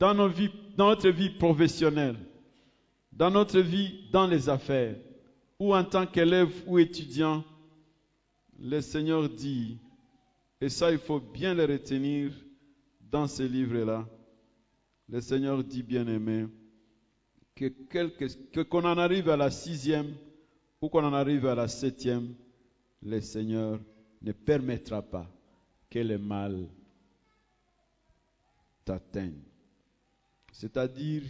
dans, 0.00 0.14
nos 0.14 0.28
vies, 0.28 0.50
dans 0.80 0.88
notre 0.88 1.10
vie 1.10 1.28
professionnelle, 1.28 2.16
dans 3.12 3.30
notre 3.30 3.60
vie 3.60 4.08
dans 4.10 4.26
les 4.26 4.48
affaires, 4.48 4.96
ou 5.58 5.74
en 5.74 5.84
tant 5.84 6.06
qu'élève 6.06 6.50
ou 6.66 6.78
étudiant, 6.78 7.44
le 8.58 8.80
Seigneur 8.80 9.28
dit, 9.28 9.76
et 10.58 10.70
ça 10.70 10.90
il 10.90 10.96
faut 10.96 11.20
bien 11.20 11.52
le 11.52 11.66
retenir 11.66 12.32
dans 13.10 13.26
ce 13.26 13.42
livre-là, 13.42 14.08
le 15.10 15.20
Seigneur 15.20 15.62
dit, 15.62 15.82
bien-aimé, 15.82 16.46
que, 17.54 18.62
qu'on 18.62 18.84
en 18.86 18.96
arrive 18.96 19.28
à 19.28 19.36
la 19.36 19.50
sixième 19.50 20.14
ou 20.80 20.88
qu'on 20.88 21.04
en 21.04 21.12
arrive 21.12 21.44
à 21.44 21.54
la 21.54 21.68
septième, 21.68 22.32
le 23.02 23.20
Seigneur 23.20 23.78
ne 24.22 24.32
permettra 24.32 25.02
pas 25.02 25.30
que 25.90 25.98
le 25.98 26.16
mal 26.16 26.70
t'atteigne. 28.86 29.49
C'est-à-dire 30.52 31.22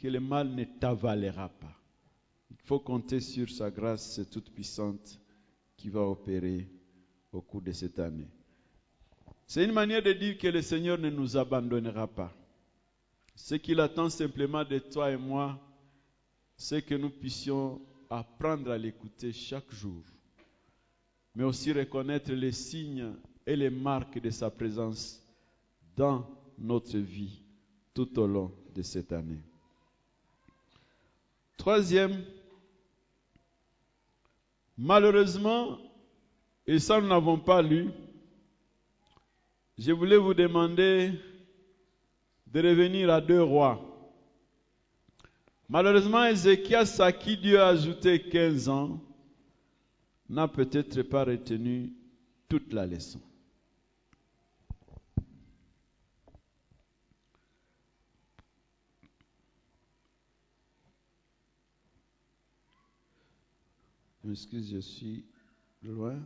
que 0.00 0.08
le 0.08 0.20
mal 0.20 0.48
ne 0.48 0.64
t'avalera 0.64 1.48
pas. 1.48 1.74
Il 2.50 2.56
faut 2.64 2.80
compter 2.80 3.20
sur 3.20 3.48
sa 3.50 3.70
grâce 3.70 4.20
toute 4.30 4.50
puissante 4.50 5.20
qui 5.76 5.88
va 5.88 6.02
opérer 6.02 6.68
au 7.32 7.40
cours 7.40 7.62
de 7.62 7.72
cette 7.72 7.98
année. 7.98 8.28
C'est 9.46 9.64
une 9.64 9.72
manière 9.72 10.02
de 10.02 10.12
dire 10.12 10.38
que 10.38 10.48
le 10.48 10.62
Seigneur 10.62 10.98
ne 10.98 11.10
nous 11.10 11.36
abandonnera 11.36 12.06
pas. 12.08 12.34
Ce 13.34 13.54
qu'il 13.54 13.80
attend 13.80 14.08
simplement 14.08 14.64
de 14.64 14.78
toi 14.78 15.10
et 15.10 15.16
moi, 15.16 15.60
c'est 16.56 16.82
que 16.82 16.94
nous 16.94 17.10
puissions 17.10 17.80
apprendre 18.10 18.70
à 18.70 18.78
l'écouter 18.78 19.32
chaque 19.32 19.70
jour, 19.72 20.02
mais 21.34 21.44
aussi 21.44 21.72
reconnaître 21.72 22.32
les 22.32 22.52
signes 22.52 23.12
et 23.46 23.56
les 23.56 23.70
marques 23.70 24.20
de 24.20 24.30
sa 24.30 24.50
présence 24.50 25.22
dans 25.96 26.26
notre 26.58 26.98
vie 26.98 27.45
tout 27.96 28.18
au 28.18 28.26
long 28.26 28.52
de 28.74 28.82
cette 28.82 29.10
année. 29.10 29.40
Troisième, 31.56 32.22
malheureusement, 34.76 35.78
et 36.66 36.78
ça 36.78 37.00
nous 37.00 37.08
n'avons 37.08 37.38
pas 37.38 37.62
lu, 37.62 37.88
je 39.78 39.92
voulais 39.92 40.18
vous 40.18 40.34
demander 40.34 41.12
de 42.48 42.60
revenir 42.60 43.08
à 43.08 43.22
deux 43.22 43.42
rois. 43.42 43.80
Malheureusement, 45.70 46.26
Ézéchias, 46.26 46.96
à 47.00 47.12
qui 47.12 47.38
Dieu 47.38 47.58
a 47.58 47.68
ajouté 47.68 48.20
15 48.28 48.68
ans, 48.68 49.00
n'a 50.28 50.46
peut-être 50.48 51.00
pas 51.02 51.24
retenu 51.24 51.94
toute 52.46 52.74
la 52.74 52.84
leçon. 52.84 53.20
M'excuse, 64.26 64.70
je 64.70 64.78
suis 64.78 65.24
loin. 65.82 66.18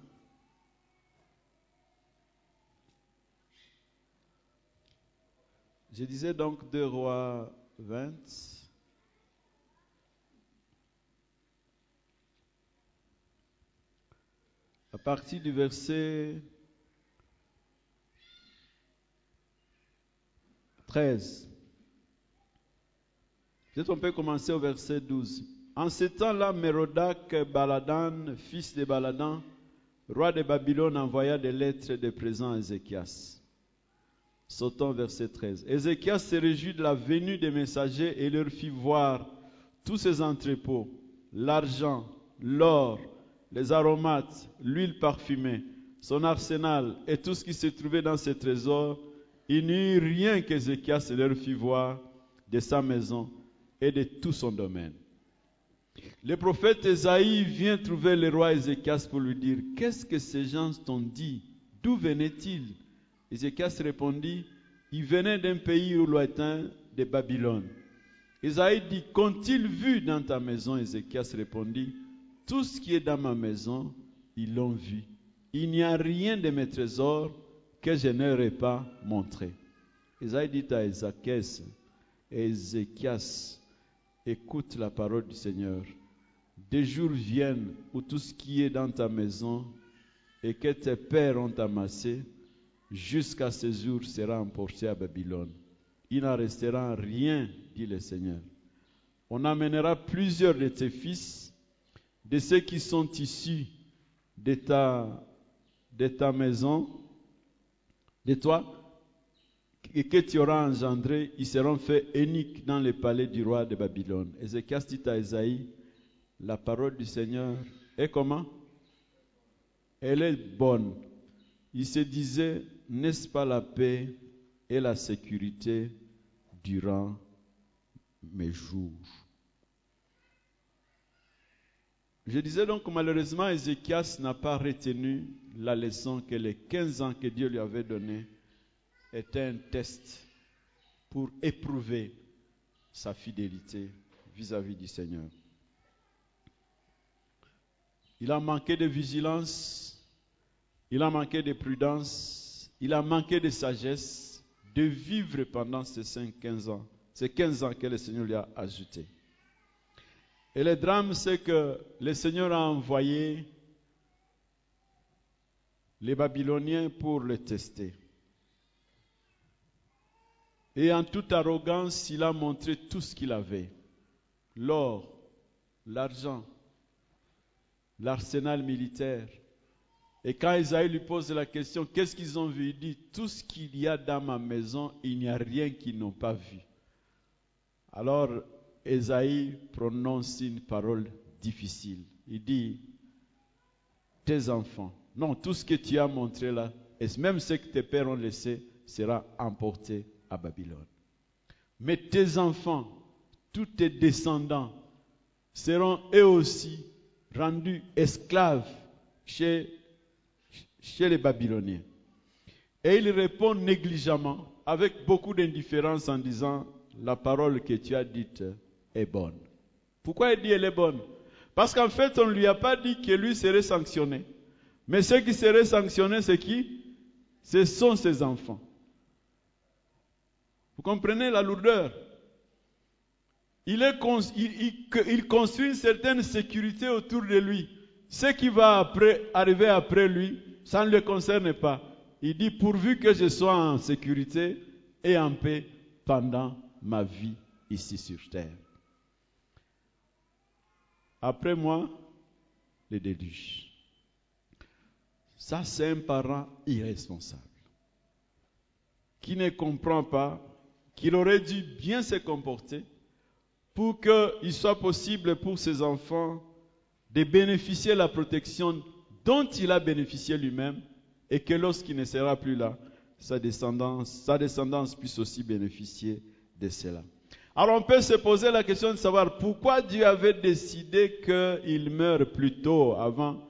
Je 5.93 6.05
disais 6.05 6.33
donc 6.33 6.71
2 6.71 6.87
rois 6.87 7.53
20. 7.79 8.13
À 14.93 14.99
partir 14.99 15.43
du 15.43 15.53
verset 15.53 16.43
13. 20.87 21.49
Peut-être 23.75 23.91
on 23.91 23.99
peut 23.99 24.13
commencer 24.13 24.53
au 24.53 24.59
verset 24.59 25.01
12. 25.01 25.60
En 25.77 25.89
ce 25.89 26.05
temps-là, 26.05 26.53
Mérodac 26.53 27.35
Baladan, 27.53 28.35
fils 28.37 28.75
de 28.75 28.85
Baladan, 28.85 29.43
roi 30.09 30.33
de 30.33 30.43
Babylone, 30.43 30.97
envoya 30.97 31.39
des 31.39 31.53
lettres 31.53 31.95
de 31.95 32.11
présents 32.11 32.53
à 32.53 32.59
Ézéchias. 32.59 33.41
Sautons 34.49 34.91
verset 34.91 35.29
13. 35.29 35.65
Ézéchias 35.69 36.19
se 36.19 36.37
réjouit 36.37 36.75
de 36.75 36.83
la 36.83 36.95
venue 36.95 37.39
des 37.39 37.53
messagers 37.53 38.21
et 38.21 38.31
leur 38.31 38.49
fit 38.49 38.69
voir 38.69 39.27
tous 39.85 39.97
ses 39.97 40.21
entrepôts, 40.21 40.89
l'argent, 41.33 42.05
l'or, 42.41 42.99
les 43.53 43.71
aromates, 43.71 44.49
l'huile 44.61 44.99
parfumée, 44.99 45.63
son 46.01 46.25
arsenal 46.25 46.97
et 47.07 47.17
tout 47.17 47.35
ce 47.35 47.45
qui 47.45 47.55
se 47.55 47.69
trouvait 47.69 48.03
dans 48.03 48.17
ses 48.17 48.37
trésors. 48.37 48.99
Il 49.49 49.67
n'y 49.67 49.95
eut 49.95 49.99
rien 49.99 50.43
qu'Ézéchias 50.43 51.13
leur 51.17 51.37
fit 51.37 51.55
voir 51.55 52.01
de 52.49 52.59
sa 52.59 52.83
maison 52.83 53.31
et 53.81 53.93
de 53.93 54.03
tout 54.03 54.33
son 54.33 54.51
domaine. 54.51 54.93
Le 56.23 56.37
prophète 56.37 56.85
Esaïe 56.85 57.45
vient 57.45 57.79
trouver 57.79 58.15
le 58.15 58.29
roi 58.29 58.53
Ézéchias 58.53 59.07
pour 59.09 59.21
lui 59.21 59.35
dire 59.35 59.57
Qu'est-ce 59.75 60.05
que 60.05 60.19
ces 60.19 60.45
gens 60.45 60.71
t'ont 60.85 61.01
dit? 61.01 61.43
D'où 61.83 61.97
venaient-ils? 61.97 62.75
Ézéchias 63.31 63.81
répondit 63.81 64.45
Ils 64.93 65.05
venaient 65.05 65.39
d'un 65.39 65.57
pays 65.57 65.95
lointain 65.95 66.65
de 66.95 67.05
Babylone. 67.05 67.67
Esaïe 68.43 68.83
dit 68.91 69.03
Qu'ont-ils 69.15 69.67
vu 69.67 70.03
dans 70.03 70.21
ta 70.21 70.39
maison? 70.39 70.77
Ézéchias 70.77 71.33
répondit 71.35 71.95
Tout 72.47 72.65
ce 72.65 72.79
qui 72.79 72.95
est 72.95 73.01
dans 73.01 73.17
ma 73.19 73.35
maison, 73.35 73.91
ils 74.37 74.55
l'ont 74.55 74.73
vu. 74.73 75.05
Il 75.55 75.71
n'y 75.71 75.83
a 75.83 75.97
rien 75.97 76.37
de 76.37 76.51
mes 76.51 76.69
trésors 76.69 77.33
que 77.81 77.97
je 77.97 78.09
n'aurais 78.09 78.51
pas 78.51 78.87
montré. 79.07 79.53
Esaïe 80.21 80.51
dit 80.51 80.67
à 80.71 80.85
Ézéchias 80.85 81.63
Ézéchias, 82.31 83.59
écoute 84.27 84.77
la 84.77 84.91
parole 84.91 85.27
du 85.27 85.35
Seigneur. 85.35 85.83
Des 86.71 86.85
jours 86.85 87.11
viennent 87.11 87.75
où 87.93 88.01
tout 88.01 88.19
ce 88.19 88.33
qui 88.33 88.63
est 88.63 88.71
dans 88.71 88.91
ta 88.91 89.09
maison 89.09 89.67
et 90.43 90.55
que 90.55 90.69
tes 90.69 90.97
pères 90.97 91.39
ont 91.39 91.59
amassé, 91.59 92.23
jusqu'à 92.91 93.51
ce 93.51 93.71
jour 93.71 94.05
sera 94.05 94.41
emporté 94.41 94.87
à 94.89 94.95
Babylone. 94.95 95.51
Il 96.11 96.23
n'en 96.23 96.37
restera 96.37 96.95
rien, 96.95 97.49
dit 97.75 97.87
le 97.87 98.01
Seigneur. 98.01 98.41
On 99.29 99.45
amènera 99.45 99.95
plusieurs 99.95 100.55
de 100.55 100.69
tes 100.69 100.91
fils, 100.91 101.53
de 102.25 102.39
ceux 102.39 102.61
qui 102.61 102.81
sont 102.81 103.11
issus 103.13 103.67
de 104.37 104.55
ta, 104.55 106.33
maison, 106.33 106.89
de 108.25 108.35
toi, 108.35 108.65
et 109.95 110.05
que 110.05 110.19
tu 110.19 110.39
auras 110.39 110.69
engendrés, 110.69 111.33
ils 111.37 111.47
seront 111.47 111.77
faits 111.77 112.07
uniques 112.15 112.65
dans 112.65 112.81
le 112.81 112.93
palais 112.93 113.27
du 113.27 113.43
roi 113.43 113.67
de 113.67 113.75
Babylone. 113.75 114.33
Ézéchias 114.41 114.87
dit 114.89 115.01
à 115.07 115.19
Esaïe, 115.19 115.67
la 116.43 116.57
parole 116.57 116.97
du 116.97 117.05
Seigneur 117.05 117.57
est 117.97 118.11
comment? 118.11 118.47
Elle 120.01 120.23
est 120.23 120.37
bonne. 120.57 120.95
Il 121.75 121.87
se 121.87 122.01
disait, 122.01 122.63
n'est-ce 122.89 123.29
pas 123.29 123.45
la 123.45 123.61
paix 123.61 124.15
et 124.69 124.81
la 124.81 124.97
sécurité 124.97 125.91
durant 126.65 127.17
mes 128.23 128.53
jours? 128.53 128.93
Je 132.27 132.39
disais 132.39 132.67
donc 132.67 132.85
que 132.85 132.91
malheureusement, 132.91 133.49
Ézéchias 133.49 134.19
n'a 134.21 134.35
pas 134.35 134.57
retenu 134.57 135.27
la 135.57 135.75
leçon 135.75 136.21
que 136.21 136.35
les 136.35 136.55
15 136.55 137.03
ans 137.03 137.15
que 137.15 137.27
Dieu 137.27 137.49
lui 137.49 137.59
avait 137.59 137.85
donnés 137.85 138.27
était 139.13 139.41
un 139.43 139.57
test 139.57 140.27
pour 141.09 141.31
éprouver 141.43 142.15
sa 142.93 143.15
fidélité 143.15 143.91
vis-à-vis 144.37 144.77
du 144.77 144.87
Seigneur. 144.87 145.29
Il 148.21 148.31
a 148.33 148.41
manqué 148.41 148.77
de 148.77 148.85
vigilance, 148.85 149.99
il 150.91 151.03
a 151.03 151.11
manqué 151.11 151.43
de 151.43 151.53
prudence, 151.53 152.71
il 152.81 152.93
a 152.93 153.03
manqué 153.03 153.41
de 153.41 153.51
sagesse 153.51 154.45
de 154.75 154.83
vivre 154.83 155.45
pendant 155.45 155.85
ces 155.85 156.03
5, 156.03 156.39
15 156.39 156.69
ans, 156.69 156.87
ces 157.15 157.29
15 157.29 157.65
ans 157.65 157.73
que 157.73 157.87
le 157.87 157.97
Seigneur 157.97 158.25
lui 158.25 158.35
a 158.35 158.49
ajoutés. 158.57 159.07
Et 160.55 160.65
le 160.65 160.77
drame, 160.77 161.15
c'est 161.15 161.39
que 161.39 161.81
le 162.01 162.15
Seigneur 162.15 162.53
a 162.53 162.59
envoyé 162.59 163.45
les 166.01 166.15
Babyloniens 166.15 166.91
pour 166.91 167.21
le 167.21 167.39
tester. 167.39 167.95
Et 170.75 170.93
en 170.93 171.05
toute 171.05 171.33
arrogance, 171.33 172.11
il 172.11 172.23
a 172.23 172.33
montré 172.33 172.77
tout 172.77 173.01
ce 173.01 173.15
qu'il 173.15 173.33
avait. 173.33 173.71
L'or, 174.57 175.13
l'argent, 175.87 176.45
l'arsenal 178.01 178.63
militaire. 178.63 179.29
Et 180.25 180.35
quand 180.35 180.55
Isaïe 180.55 180.89
lui 180.89 181.01
pose 181.01 181.31
la 181.31 181.47
question, 181.47 181.87
qu'est-ce 181.87 182.15
qu'ils 182.15 182.39
ont 182.39 182.49
vu? 182.49 182.71
Il 182.71 182.79
dit, 182.79 182.99
tout 183.13 183.29
ce 183.29 183.43
qu'il 183.43 183.75
y 183.77 183.87
a 183.87 183.97
dans 183.97 184.21
ma 184.21 184.39
maison, 184.39 184.93
il 185.03 185.19
n'y 185.19 185.29
a 185.29 185.37
rien 185.37 185.71
qu'ils 185.71 185.99
n'ont 185.99 186.11
pas 186.11 186.35
vu. 186.35 186.59
Alors, 187.93 188.29
Isaïe 188.85 189.57
prononce 189.73 190.41
une 190.41 190.61
parole 190.61 191.11
difficile. 191.41 192.05
Il 192.29 192.45
dit, 192.45 192.81
tes 194.25 194.49
enfants, 194.49 194.93
non, 195.17 195.35
tout 195.35 195.55
ce 195.55 195.65
que 195.65 195.75
tu 195.75 195.99
as 195.99 196.07
montré 196.07 196.53
là, 196.53 196.73
et 197.01 197.07
même 197.19 197.41
ce 197.41 197.55
que 197.55 197.69
tes 197.69 197.83
pères 197.83 198.09
ont 198.09 198.15
laissé, 198.15 198.63
sera 198.85 199.25
emporté 199.39 200.07
à 200.29 200.37
Babylone. 200.37 200.87
Mais 201.79 201.97
tes 201.97 202.37
enfants, 202.37 202.89
tous 203.53 203.67
tes 203.67 203.89
descendants, 203.89 204.73
seront 205.55 206.01
eux 206.15 206.27
aussi 206.27 206.85
rendus 207.37 207.83
esclaves 207.97 208.69
chez, 209.25 209.73
chez 210.81 211.09
les 211.09 211.19
Babyloniens. 211.19 211.83
Et 212.83 212.97
il 212.97 213.11
répond 213.11 213.55
négligemment, 213.55 214.47
avec 214.67 215.05
beaucoup 215.07 215.35
d'indifférence 215.35 216.09
en 216.09 216.19
disant, 216.19 216.67
la 217.03 217.17
parole 217.17 217.61
que 217.61 217.75
tu 217.75 217.95
as 217.95 218.05
dite 218.05 218.43
est 218.95 219.07
bonne. 219.07 219.39
Pourquoi 220.03 220.33
il 220.33 220.43
dit 220.43 220.51
elle 220.51 220.65
est 220.65 220.71
bonne? 220.71 221.01
Parce 221.55 221.75
qu'en 221.75 221.89
fait, 221.89 222.19
on 222.19 222.27
ne 222.27 222.33
lui 222.33 222.47
a 222.47 222.55
pas 222.55 222.77
dit 222.77 223.01
que 223.03 223.13
lui 223.13 223.35
serait 223.35 223.63
sanctionné. 223.63 224.25
Mais 224.89 225.03
ceux 225.03 225.21
qui 225.21 225.35
seraient 225.35 225.65
sanctionnés, 225.65 226.23
c'est 226.23 226.39
qui? 226.39 226.85
Ce 227.43 227.65
sont 227.65 227.97
ses 227.97 228.23
enfants. 228.23 228.61
Vous 230.77 230.83
comprenez 230.83 231.31
la 231.31 231.43
lourdeur? 231.43 231.93
Il, 233.67 235.27
construit 235.29 235.69
une 235.69 235.75
certaine 235.75 236.23
sécurité 236.23 236.89
autour 236.89 237.23
de 237.23 237.37
lui. 237.37 237.69
Ce 238.09 238.27
qui 238.33 238.49
va 238.49 238.93
arriver 239.35 239.69
après 239.69 240.09
lui, 240.09 240.41
ça 240.65 240.85
ne 240.85 240.91
le 240.91 241.01
concerne 241.01 241.53
pas. 241.53 241.81
Il 242.23 242.37
dit, 242.37 242.51
pourvu 242.51 242.99
que 242.99 243.15
je 243.15 243.29
sois 243.29 243.57
en 243.57 243.79
sécurité 243.79 244.63
et 245.05 245.17
en 245.17 245.33
paix 245.33 245.67
pendant 246.05 246.57
ma 246.83 247.03
vie 247.03 247.35
ici 247.71 247.97
sur 247.97 248.19
terre. 248.31 248.51
Après 251.23 251.55
moi, 251.55 251.89
le 252.91 252.99
déluge. 252.99 253.71
Ça, 255.37 255.65
c'est 255.65 255.91
un 255.91 256.01
parent 256.01 256.49
irresponsable 256.67 257.43
qui 259.21 259.37
ne 259.37 259.51
comprend 259.51 260.03
pas 260.03 260.41
qu'il 260.95 261.15
aurait 261.15 261.41
dû 261.41 261.63
bien 261.63 262.03
se 262.03 262.17
comporter 262.17 262.85
pour 263.75 264.01
qu'il 264.01 264.53
soit 264.53 264.79
possible 264.79 265.37
pour 265.37 265.59
ses 265.59 265.83
enfants 265.83 266.43
de 267.11 267.25
bénéficier 267.25 267.93
de 267.93 267.99
la 267.99 268.09
protection 268.09 268.83
dont 269.25 269.49
il 269.51 269.73
a 269.73 269.81
bénéficié 269.81 270.37
lui-même 270.37 270.81
et 271.31 271.41
que 271.41 271.55
lorsqu'il 271.55 271.97
ne 271.97 272.05
sera 272.05 272.37
plus 272.37 272.57
là, 272.57 272.77
sa 273.19 273.39
descendance, 273.39 274.95
puisse 274.95 275.19
aussi 275.19 275.43
bénéficier 275.43 276.23
de 276.59 276.69
cela. 276.69 277.03
Alors 277.55 277.77
on 277.77 277.83
peut 277.83 278.01
se 278.01 278.15
poser 278.15 278.51
la 278.51 278.63
question 278.63 278.93
de 278.93 278.99
savoir 278.99 279.39
pourquoi 279.39 279.83
Dieu 279.83 280.07
avait 280.07 280.35
décidé 280.35 281.21
qu'il 281.25 281.91
meure 281.91 282.31
plus 282.31 282.63
tôt 282.63 282.95
avant 282.95 283.47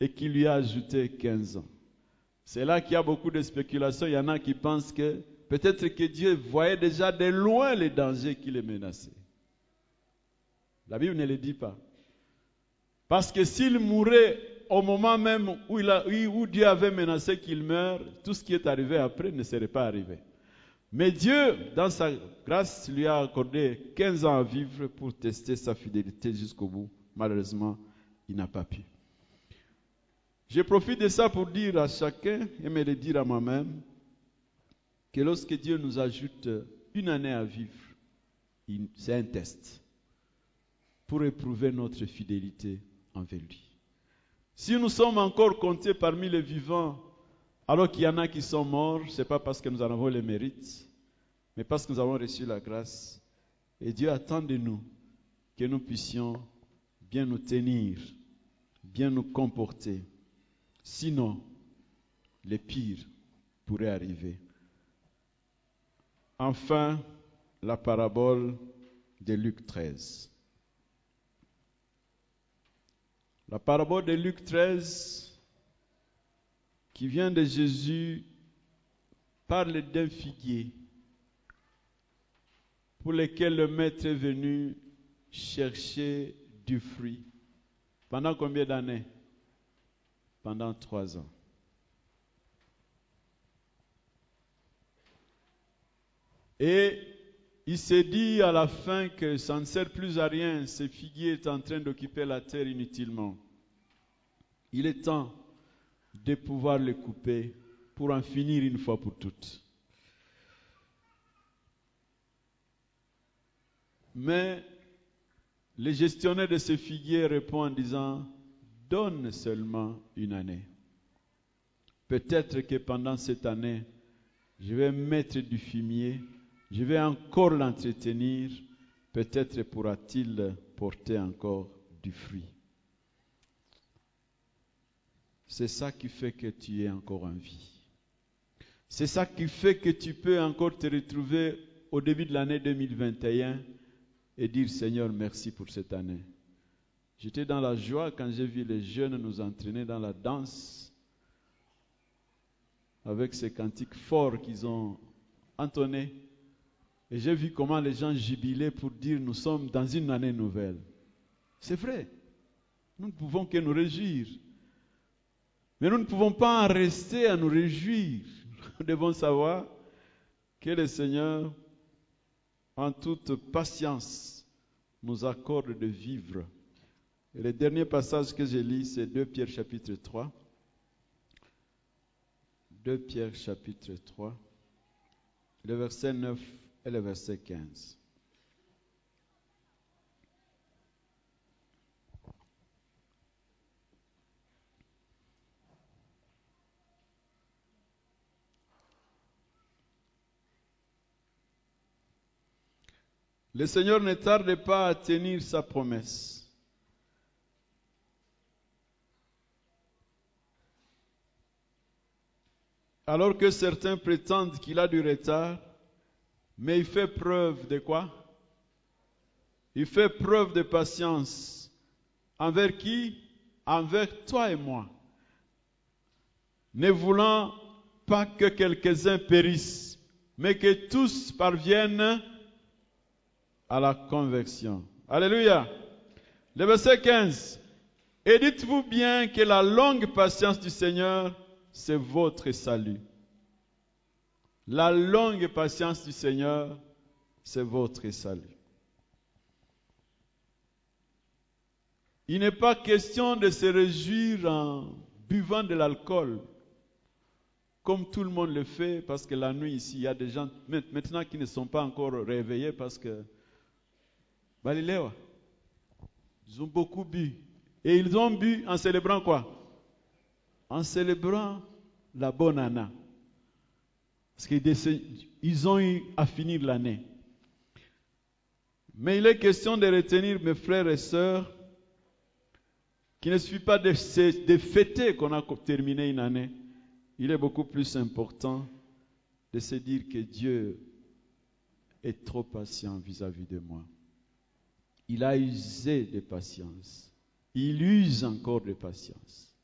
et 0.00 0.08
qu'il 0.08 0.32
lui 0.32 0.46
a 0.46 0.54
ajouté 0.54 1.08
15 1.08 1.58
ans. 1.58 1.64
C'est 2.44 2.64
là 2.64 2.80
qu'il 2.80 2.92
y 2.92 2.96
a 2.96 3.02
beaucoup 3.02 3.30
de 3.30 3.42
spéculations. 3.42 4.06
Il 4.06 4.12
y 4.12 4.18
en 4.18 4.28
a 4.28 4.38
qui 4.38 4.54
pensent 4.54 4.92
que 4.92 5.22
Peut-être 5.48 5.86
que 5.88 6.04
Dieu 6.04 6.34
voyait 6.34 6.76
déjà 6.76 7.12
de 7.12 7.26
loin 7.26 7.74
les 7.74 7.90
dangers 7.90 8.34
qui 8.34 8.50
les 8.50 8.62
menaçaient. 8.62 9.10
La 10.88 10.98
Bible 10.98 11.14
ne 11.14 11.26
le 11.26 11.36
dit 11.36 11.54
pas. 11.54 11.76
Parce 13.08 13.32
que 13.32 13.44
s'il 13.44 13.78
mourait 13.78 14.38
au 14.68 14.82
moment 14.82 15.16
même 15.16 15.48
où, 15.68 15.78
où 15.78 16.46
Dieu 16.46 16.66
avait 16.66 16.90
menacé 16.90 17.38
qu'il 17.38 17.62
meure, 17.62 18.00
tout 18.24 18.34
ce 18.34 18.42
qui 18.42 18.54
est 18.54 18.66
arrivé 18.66 18.96
après 18.96 19.30
ne 19.30 19.42
serait 19.42 19.68
pas 19.68 19.86
arrivé. 19.86 20.18
Mais 20.92 21.10
Dieu, 21.10 21.56
dans 21.74 21.90
sa 21.90 22.10
grâce, 22.44 22.88
lui 22.88 23.06
a 23.06 23.18
accordé 23.18 23.92
15 23.96 24.24
ans 24.24 24.38
à 24.38 24.42
vivre 24.42 24.86
pour 24.86 25.12
tester 25.14 25.56
sa 25.56 25.74
fidélité 25.74 26.32
jusqu'au 26.32 26.68
bout. 26.68 26.90
Malheureusement, 27.14 27.78
il 28.28 28.36
n'a 28.36 28.46
pas 28.46 28.64
pu. 28.64 28.80
Je 30.48 30.62
profite 30.62 31.00
de 31.00 31.08
ça 31.08 31.28
pour 31.28 31.46
dire 31.46 31.76
à 31.78 31.88
chacun 31.88 32.48
et 32.62 32.68
me 32.68 32.82
le 32.82 32.94
dire 32.94 33.16
à 33.16 33.24
moi-même 33.24 33.80
que 35.12 35.20
lorsque 35.20 35.54
Dieu 35.54 35.76
nous 35.76 35.98
ajoute 35.98 36.48
une 36.94 37.08
année 37.08 37.32
à 37.32 37.42
vivre, 37.42 37.72
c'est 38.94 39.14
un 39.14 39.22
test 39.22 39.82
pour 41.06 41.24
éprouver 41.24 41.72
notre 41.72 42.04
fidélité 42.04 42.80
envers 43.14 43.40
lui. 43.40 43.62
Si 44.54 44.72
nous 44.76 44.88
sommes 44.88 45.18
encore 45.18 45.58
comptés 45.58 45.94
parmi 45.94 46.28
les 46.28 46.40
vivants, 46.40 47.00
alors 47.68 47.90
qu'il 47.90 48.02
y 48.02 48.08
en 48.08 48.18
a 48.18 48.28
qui 48.28 48.42
sont 48.42 48.64
morts, 48.64 49.02
ce 49.08 49.20
n'est 49.20 49.28
pas 49.28 49.38
parce 49.38 49.60
que 49.60 49.68
nous 49.68 49.82
en 49.82 49.90
avons 49.90 50.08
les 50.08 50.22
mérites, 50.22 50.88
mais 51.56 51.64
parce 51.64 51.86
que 51.86 51.92
nous 51.92 52.00
avons 52.00 52.14
reçu 52.14 52.46
la 52.46 52.60
grâce. 52.60 53.20
Et 53.80 53.92
Dieu 53.92 54.10
attend 54.10 54.42
de 54.42 54.56
nous 54.56 54.80
que 55.56 55.64
nous 55.64 55.78
puissions 55.78 56.40
bien 57.00 57.26
nous 57.26 57.38
tenir, 57.38 57.98
bien 58.82 59.10
nous 59.10 59.22
comporter. 59.22 60.02
Sinon, 60.82 61.42
le 62.44 62.56
pire 62.58 62.98
pourrait 63.64 63.90
arriver. 63.90 64.38
Enfin, 66.38 67.00
la 67.62 67.76
parabole 67.76 68.56
de 69.20 69.34
Luc 69.34 69.66
13. 69.66 70.30
La 73.48 73.58
parabole 73.58 74.04
de 74.04 74.12
Luc 74.12 74.44
13, 74.44 75.40
qui 76.92 77.06
vient 77.06 77.30
de 77.30 77.44
Jésus, 77.44 78.24
parle 79.46 79.82
d'un 79.82 80.08
figuier 80.08 80.72
pour 82.98 83.12
lequel 83.12 83.54
le 83.54 83.68
maître 83.68 84.04
est 84.06 84.14
venu 84.14 84.76
chercher 85.30 86.34
du 86.66 86.80
fruit. 86.80 87.22
Pendant 88.08 88.34
combien 88.34 88.64
d'années? 88.64 89.04
Pendant 90.42 90.74
trois 90.74 91.16
ans. 91.16 91.28
Et 96.58 97.15
il 97.66 97.78
s'est 97.78 98.04
dit 98.04 98.40
à 98.42 98.52
la 98.52 98.68
fin 98.68 99.08
que 99.08 99.36
ça 99.36 99.58
ne 99.58 99.64
sert 99.64 99.90
plus 99.90 100.18
à 100.18 100.28
rien, 100.28 100.66
ce 100.66 100.86
figuier 100.86 101.32
est 101.32 101.46
en 101.48 101.60
train 101.60 101.80
d'occuper 101.80 102.24
la 102.24 102.40
terre 102.40 102.66
inutilement. 102.66 103.36
Il 104.72 104.86
est 104.86 105.02
temps 105.02 105.34
de 106.14 106.34
pouvoir 106.36 106.78
le 106.78 106.94
couper 106.94 107.54
pour 107.94 108.10
en 108.10 108.22
finir 108.22 108.62
une 108.62 108.78
fois 108.78 109.00
pour 109.00 109.16
toutes. 109.16 109.62
Mais 114.14 114.64
le 115.76 115.92
gestionnaire 115.92 116.48
de 116.48 116.58
ce 116.58 116.76
figuier 116.76 117.26
répond 117.26 117.64
en 117.64 117.70
disant, 117.70 118.26
donne 118.88 119.30
seulement 119.32 120.00
une 120.16 120.32
année. 120.32 120.62
Peut-être 122.08 122.60
que 122.60 122.76
pendant 122.76 123.16
cette 123.16 123.44
année, 123.44 123.82
je 124.60 124.74
vais 124.74 124.92
mettre 124.92 125.40
du 125.40 125.58
fumier, 125.58 126.20
je 126.70 126.84
vais 126.84 127.00
encore 127.00 127.50
l'entretenir, 127.50 128.50
peut-être 129.12 129.62
pourra-t-il 129.62 130.56
porter 130.76 131.18
encore 131.18 131.70
du 132.02 132.12
fruit. 132.12 132.44
C'est 135.48 135.68
ça 135.68 135.92
qui 135.92 136.08
fait 136.08 136.32
que 136.32 136.48
tu 136.48 136.82
es 136.82 136.90
encore 136.90 137.24
en 137.24 137.32
vie. 137.32 137.70
C'est 138.88 139.06
ça 139.06 139.26
qui 139.26 139.48
fait 139.48 139.78
que 139.78 139.90
tu 139.90 140.14
peux 140.14 140.40
encore 140.40 140.76
te 140.76 140.86
retrouver 140.86 141.58
au 141.90 142.00
début 142.00 142.26
de 142.26 142.32
l'année 142.32 142.60
2021 142.60 143.60
et 144.38 144.48
dire 144.48 144.68
Seigneur, 144.68 145.12
merci 145.12 145.50
pour 145.50 145.68
cette 145.70 145.92
année. 145.92 146.24
J'étais 147.18 147.46
dans 147.46 147.60
la 147.60 147.74
joie 147.74 148.10
quand 148.10 148.30
j'ai 148.30 148.46
vu 148.46 148.64
les 148.64 148.82
jeunes 148.82 149.16
nous 149.16 149.40
entraîner 149.40 149.84
dans 149.84 149.98
la 149.98 150.12
danse 150.12 150.92
avec 153.04 153.34
ces 153.34 153.52
cantiques 153.52 153.94
forts 153.94 154.40
qu'ils 154.42 154.66
ont 154.66 154.98
entonnés. 155.56 156.12
Et 157.10 157.18
j'ai 157.18 157.34
vu 157.34 157.52
comment 157.52 157.80
les 157.80 157.92
gens 157.92 158.12
jubilaient 158.12 158.70
pour 158.70 158.90
dire 158.90 159.20
nous 159.20 159.34
sommes 159.34 159.68
dans 159.68 159.86
une 159.86 160.10
année 160.10 160.32
nouvelle. 160.32 160.80
C'est 161.60 161.78
vrai. 161.78 162.08
Nous 162.98 163.06
ne 163.06 163.12
pouvons 163.12 163.46
que 163.46 163.58
nous 163.58 163.72
réjouir. 163.72 164.26
Mais 165.80 165.90
nous 165.90 165.98
ne 165.98 166.04
pouvons 166.04 166.32
pas 166.32 166.64
en 166.64 166.68
rester 166.68 167.26
à 167.26 167.36
nous 167.36 167.48
réjouir. 167.48 168.22
Nous 168.78 168.86
devons 168.86 169.12
savoir 169.12 169.66
que 170.60 170.70
le 170.70 170.86
Seigneur, 170.86 171.52
en 172.74 172.90
toute 172.90 173.36
patience, 173.52 174.44
nous 175.02 175.24
accorde 175.24 175.78
de 175.78 175.86
vivre. 175.86 176.44
Et 177.34 177.42
le 177.42 177.52
dernier 177.52 177.84
passage 177.84 178.34
que 178.34 178.44
j'ai 178.44 178.62
lu, 178.62 178.84
c'est 178.84 179.06
2 179.06 179.26
Pierre 179.26 179.48
chapitre 179.48 179.94
3. 179.94 180.32
2 182.86 182.98
Pierre 182.98 183.34
chapitre 183.34 183.94
3, 183.94 184.38
le 185.64 185.74
verset 185.74 186.12
9 186.12 186.40
et 186.86 186.90
le 186.90 187.00
verset 187.00 187.38
15. 187.38 187.98
Le 203.52 203.66
Seigneur 203.66 204.00
ne 204.00 204.14
tarde 204.14 204.54
pas 204.62 204.86
à 204.86 204.94
tenir 204.94 205.42
sa 205.42 205.62
promesse. 205.62 206.48
Alors 213.08 213.36
que 213.36 213.50
certains 213.50 213.96
prétendent 213.96 214.60
qu'il 214.60 214.78
a 214.78 214.86
du 214.86 215.00
retard, 215.00 215.58
mais 216.58 216.78
il 216.78 216.84
fait 216.84 217.06
preuve 217.06 217.66
de 217.68 217.78
quoi? 217.78 218.08
Il 219.74 219.86
fait 219.86 220.08
preuve 220.08 220.54
de 220.54 220.62
patience. 220.62 221.70
Envers 222.38 222.76
qui? 222.76 223.18
Envers 223.66 224.24
toi 224.24 224.50
et 224.50 224.56
moi. 224.56 224.86
Ne 226.74 226.90
voulant 226.90 227.52
pas 228.06 228.26
que 228.26 228.46
quelques-uns 228.46 229.18
périssent, 229.18 229.98
mais 230.38 230.56
que 230.56 230.88
tous 230.88 231.32
parviennent 231.32 232.22
à 233.68 233.80
la 233.80 233.94
conversion. 233.94 234.84
Alléluia. 235.08 235.68
Le 236.54 236.64
verset 236.64 237.00
15. 237.00 237.60
Et 238.24 238.38
dites-vous 238.38 238.82
bien 238.82 239.28
que 239.28 239.42
la 239.42 239.62
longue 239.62 240.06
patience 240.12 240.58
du 240.58 240.70
Seigneur, 240.70 241.34
c'est 241.70 241.96
votre 241.96 242.50
salut. 242.52 243.00
La 244.68 244.90
longue 244.90 245.46
patience 245.48 246.04
du 246.04 246.12
Seigneur, 246.12 246.76
c'est 247.44 247.62
votre 247.62 248.10
salut. 248.10 248.42
Il 252.26 252.40
n'est 252.40 252.50
pas 252.50 252.74
question 252.74 253.36
de 253.36 253.48
se 253.50 253.66
réjouir 253.66 254.50
en 254.50 254.88
buvant 255.28 255.62
de 255.62 255.74
l'alcool, 255.74 256.40
comme 257.84 258.10
tout 258.10 258.24
le 258.24 258.30
monde 258.30 258.50
le 258.50 258.64
fait, 258.64 259.00
parce 259.02 259.24
que 259.24 259.36
la 259.36 259.52
nuit 259.52 259.74
ici, 259.74 259.98
il 259.98 260.02
y 260.02 260.06
a 260.08 260.14
des 260.14 260.30
gens 260.30 260.48
maintenant 260.68 261.24
qui 261.24 261.38
ne 261.38 261.46
sont 261.46 261.66
pas 261.66 261.84
encore 261.84 262.12
réveillés 262.26 262.72
parce 262.72 262.98
que 262.98 263.24
Balilewa, 264.64 265.12
ils 266.48 266.60
ont 266.60 266.66
beaucoup 266.66 267.04
bu. 267.04 267.36
Et 267.84 267.96
ils 267.98 268.16
ont 268.18 268.32
bu 268.32 268.66
en 268.66 268.76
célébrant 268.76 269.20
quoi? 269.20 269.46
En 270.68 270.82
célébrant 270.82 271.62
la 272.12 272.32
bonne 272.32 272.58
année. 272.58 272.86
Parce 274.36 274.48
qu'ils 274.48 275.68
ont 275.68 275.78
eu 275.78 276.02
à 276.16 276.26
finir 276.26 276.62
l'année. 276.62 277.00
Mais 278.94 279.18
il 279.18 279.26
est 279.26 279.38
question 279.38 279.76
de 279.76 279.86
retenir, 279.86 280.40
mes 280.42 280.54
frères 280.54 280.88
et 280.88 280.96
sœurs, 280.96 281.50
qu'il 283.20 283.32
ne 283.32 283.38
suffit 283.38 283.64
pas 283.64 283.78
de, 283.78 283.92
fêter 283.92 285.16
qu'on 285.16 285.32
a 285.32 285.42
terminé 285.64 286.10
une 286.10 286.18
année. 286.18 286.50
Il 287.18 287.30
est 287.30 287.38
beaucoup 287.38 287.64
plus 287.64 287.96
important 287.96 288.66
de 289.52 289.58
se 289.58 289.74
dire 289.74 290.02
que 290.08 290.18
Dieu 290.18 290.78
est 292.04 292.24
trop 292.24 292.42
patient 292.42 292.98
vis-à-vis 292.98 293.44
-vis 293.44 293.54
de 293.54 293.58
moi. 293.58 293.82
Il 295.08 295.24
a 295.24 295.36
usé 295.36 296.04
de 296.04 296.20
patience. 296.20 297.10
Il 297.54 297.82
use 297.82 298.22
encore 298.22 298.60
de 298.60 298.74
patience. 298.74 299.54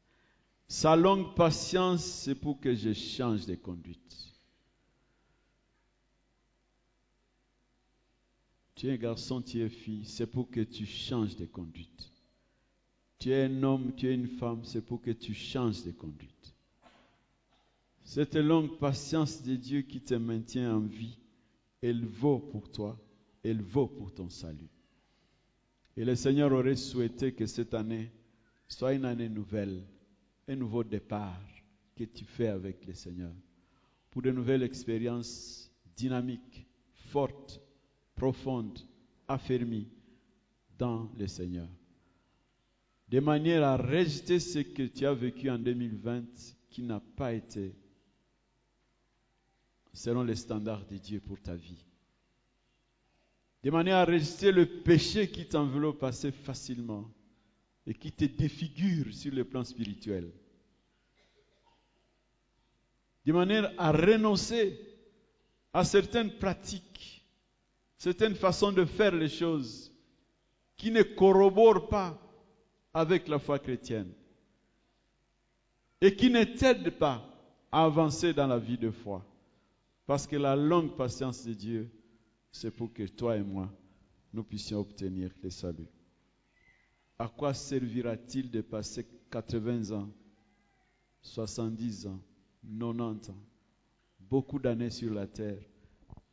Sa 0.66 0.96
longue 0.96 1.34
patience, 1.34 2.04
c'est 2.04 2.34
pour 2.34 2.58
que 2.58 2.74
je 2.74 2.94
change 2.94 3.44
de 3.44 3.54
conduite. 3.54 4.31
Tu 8.82 8.88
es 8.88 8.94
un 8.94 8.96
garçon, 8.96 9.40
tu 9.40 9.60
es 9.60 9.68
fille, 9.68 10.04
c'est 10.04 10.26
pour 10.26 10.50
que 10.50 10.60
tu 10.60 10.86
changes 10.86 11.36
de 11.36 11.46
conduite. 11.46 12.10
Tu 13.20 13.30
es 13.30 13.44
un 13.44 13.62
homme, 13.62 13.94
tu 13.94 14.08
es 14.08 14.12
une 14.12 14.26
femme, 14.26 14.64
c'est 14.64 14.84
pour 14.84 15.00
que 15.00 15.12
tu 15.12 15.34
changes 15.34 15.84
de 15.84 15.92
conduite. 15.92 16.52
Cette 18.02 18.34
longue 18.34 18.76
patience 18.80 19.40
de 19.44 19.54
Dieu 19.54 19.82
qui 19.82 20.00
te 20.00 20.14
maintient 20.14 20.74
en 20.74 20.80
vie, 20.80 21.16
elle 21.80 22.04
vaut 22.04 22.40
pour 22.40 22.72
toi, 22.72 22.98
elle 23.44 23.62
vaut 23.62 23.86
pour 23.86 24.12
ton 24.12 24.28
salut. 24.28 24.72
Et 25.96 26.04
le 26.04 26.16
Seigneur 26.16 26.50
aurait 26.50 26.74
souhaité 26.74 27.34
que 27.34 27.46
cette 27.46 27.74
année 27.74 28.10
soit 28.66 28.94
une 28.94 29.04
année 29.04 29.28
nouvelle, 29.28 29.84
un 30.48 30.56
nouveau 30.56 30.82
départ 30.82 31.40
que 31.94 32.02
tu 32.02 32.24
fais 32.24 32.48
avec 32.48 32.84
le 32.84 32.94
Seigneur 32.94 33.32
pour 34.10 34.22
de 34.22 34.32
nouvelles 34.32 34.64
expériences 34.64 35.70
dynamiques, 35.94 36.66
fortes, 37.12 37.61
profondes, 38.22 38.78
affermies 39.26 39.88
dans 40.78 41.10
le 41.18 41.26
Seigneur. 41.26 41.66
De 43.08 43.18
manière 43.18 43.64
à 43.64 43.76
rejeter 43.76 44.38
ce 44.38 44.60
que 44.60 44.84
tu 44.84 45.04
as 45.04 45.12
vécu 45.12 45.50
en 45.50 45.58
2020 45.58 46.22
qui 46.70 46.84
n'a 46.84 47.00
pas 47.00 47.32
été 47.32 47.74
selon 49.92 50.22
les 50.22 50.36
standards 50.36 50.86
de 50.86 50.98
Dieu 50.98 51.18
pour 51.18 51.40
ta 51.40 51.56
vie 51.56 51.84
de 53.64 53.70
manière 53.72 53.96
à 53.96 54.04
résister 54.04 54.52
le 54.52 54.66
péché 54.66 55.28
qui 55.28 55.48
t'enveloppe 55.48 56.04
assez 56.04 56.30
facilement 56.30 57.10
et 57.88 57.94
qui 57.94 58.12
te 58.12 58.24
défigure 58.24 59.12
sur 59.12 59.34
le 59.34 59.44
plan 59.44 59.64
spirituel. 59.64 60.30
De 63.26 63.32
manière 63.32 63.72
à 63.78 63.90
renoncer 63.90 64.78
à 65.72 65.84
certaines 65.84 66.38
pratiques, 66.38 67.21
certaines 68.02 68.34
façons 68.34 68.72
de 68.72 68.84
faire 68.84 69.14
les 69.14 69.28
choses 69.28 69.92
qui 70.76 70.90
ne 70.90 71.04
corroborent 71.04 71.88
pas 71.88 72.18
avec 72.92 73.28
la 73.28 73.38
foi 73.38 73.60
chrétienne 73.60 74.12
et 76.00 76.16
qui 76.16 76.28
ne 76.28 76.42
t'aident 76.42 76.98
pas 76.98 77.24
à 77.70 77.84
avancer 77.84 78.32
dans 78.32 78.48
la 78.48 78.58
vie 78.58 78.76
de 78.76 78.90
foi. 78.90 79.24
Parce 80.04 80.26
que 80.26 80.34
la 80.34 80.56
longue 80.56 80.96
patience 80.96 81.46
de 81.46 81.52
Dieu 81.52 81.92
c'est 82.50 82.72
pour 82.72 82.92
que 82.92 83.04
toi 83.04 83.36
et 83.36 83.42
moi, 83.42 83.72
nous 84.32 84.42
puissions 84.42 84.80
obtenir 84.80 85.30
le 85.40 85.50
salut. 85.50 85.88
À 87.20 87.28
quoi 87.28 87.54
servira-t-il 87.54 88.50
de 88.50 88.62
passer 88.62 89.06
80 89.30 89.96
ans, 89.96 90.10
70 91.20 92.08
ans, 92.08 92.20
90 92.68 93.30
ans, 93.30 93.38
beaucoup 94.18 94.58
d'années 94.58 94.90
sur 94.90 95.14
la 95.14 95.28
terre 95.28 95.62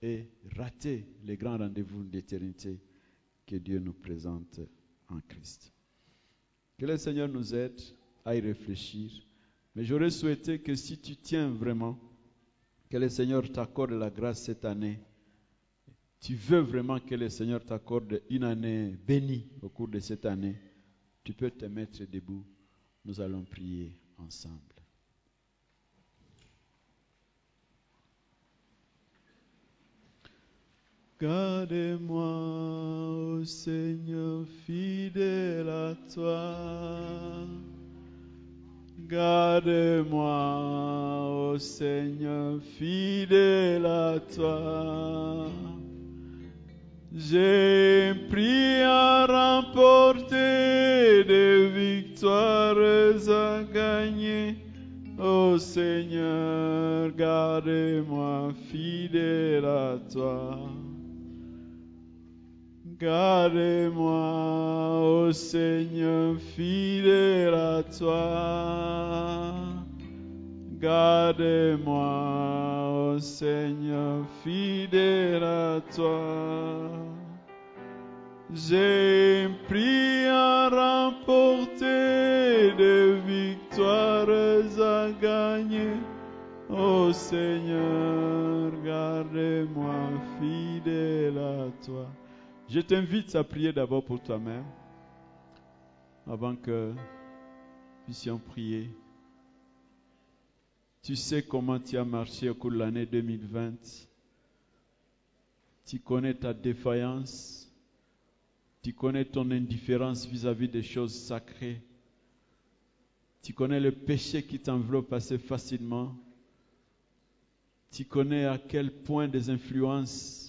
et 0.02 0.28
rater 0.56 1.06
les 1.26 1.38
grands 1.38 1.58
rendez-vous 1.58 2.04
d'éternité 2.04 2.80
que 3.46 3.56
Dieu 3.56 3.80
nous 3.80 3.94
présente 3.94 4.60
en 5.08 5.20
Christ 5.28 5.74
Que 6.78 6.86
le 6.86 6.98
Seigneur 6.98 7.28
nous 7.28 7.54
aide 7.54 7.80
à 8.26 8.36
y 8.36 8.40
réfléchir. 8.40 9.12
Mais 9.76 9.84
j'aurais 9.84 10.10
souhaité 10.10 10.60
que 10.60 10.76
si 10.76 11.00
tu 11.00 11.16
tiens 11.16 11.50
vraiment, 11.50 12.00
que 12.90 12.98
le 12.98 13.10
Seigneur 13.10 13.50
t'accorde 13.52 13.92
la 13.92 14.10
grâce 14.10 14.44
cette 14.44 14.66
année 14.66 15.00
tu 16.20 16.36
veux 16.36 16.60
vraiment 16.60 17.00
que 17.00 17.16
le 17.16 17.30
Seigneur 17.30 17.64
t'accorde 17.64 18.22
une 18.30 18.44
année 18.44 18.98
bénie 19.08 19.48
au 19.62 19.70
cours 19.70 19.88
de 19.88 20.00
cette 20.00 20.26
année, 20.26 20.56
tu 21.24 21.34
peux 21.34 21.52
te 21.52 21.66
mettre 21.66 22.04
debout. 22.06 22.46
Nous 23.06 23.22
allons 23.22 23.46
prier 23.46 23.98
ensemble. 24.18 24.79
Gardez-moi, 31.22 33.42
ô 33.42 33.44
Seigneur, 33.44 34.46
fidèle 34.66 35.68
à 35.68 35.94
toi. 36.14 36.56
Garde-moi, 39.06 40.32
ô 41.52 41.60
Seigneur, 41.60 42.62
fidèle 42.78 43.86
à 43.86 44.18
toi. 44.34 45.48
J'ai 47.14 48.14
pris 48.30 48.82
à 48.84 49.26
remporter 49.26 51.26
des 51.26 51.68
victoires 51.68 52.78
à 52.78 53.64
gagner. 53.74 54.56
Ô 55.18 55.58
Seigneur, 55.58 57.12
garde-moi 57.12 58.54
fidèle 58.72 59.66
à 59.66 59.98
toi. 60.10 60.69
Garde-moi, 63.00 65.00
ô 65.00 65.32
Seigneur, 65.32 66.36
fidèle 66.54 67.54
à 67.54 67.82
toi. 67.98 69.54
Garde-moi, 70.82 71.96
ô 73.16 73.20
Seigneur, 73.20 74.26
fidèle 74.44 75.46
à 75.46 75.80
toi. 75.96 76.90
J'ai 78.54 79.48
pris 79.70 80.26
à 80.28 80.68
remporter 80.68 82.74
des 82.78 83.14
victoires 83.26 84.28
à 84.28 85.10
gagner. 85.22 85.94
Ô 86.70 87.14
Seigneur, 87.14 88.74
garde-moi 88.84 89.96
fidèle 90.38 91.38
à 91.38 91.72
toi. 91.86 92.06
Je 92.70 92.82
t'invite 92.82 93.34
à 93.34 93.44
prier 93.44 93.74
d'abord 93.74 94.06
pour 94.06 94.22
toi-même 94.22 94.64
avant 96.28 96.56
que 96.56 96.92
nous 96.92 98.06
puissions 98.06 98.38
prier. 98.38 98.92
Tu 101.02 101.16
sais 101.16 101.42
comment 101.42 101.80
tu 101.80 101.98
as 101.98 102.06
marché 102.06 102.48
au 102.48 102.54
cours 102.54 102.70
de 102.70 102.78
l'année 102.78 103.08
2020. 103.08 103.74
Tu 105.88 106.00
connais 106.00 106.36
ta 106.36 106.54
défaillance. 106.54 107.68
Tu 108.84 108.94
connais 108.94 109.26
ton 109.26 109.50
indifférence 109.50 110.28
vis-à-vis 110.28 110.70
des 110.70 110.84
choses 110.84 111.16
sacrées. 111.16 111.82
Tu 113.42 113.52
connais 113.52 113.80
le 113.80 113.92
péché 113.92 114.44
qui 114.44 114.60
t'enveloppe 114.60 115.12
assez 115.14 115.40
facilement. 115.40 116.16
Tu 117.92 118.06
connais 118.06 118.46
à 118.46 118.60
quel 118.60 118.92
point 118.92 119.28
des 119.28 119.50
influences 119.50 120.49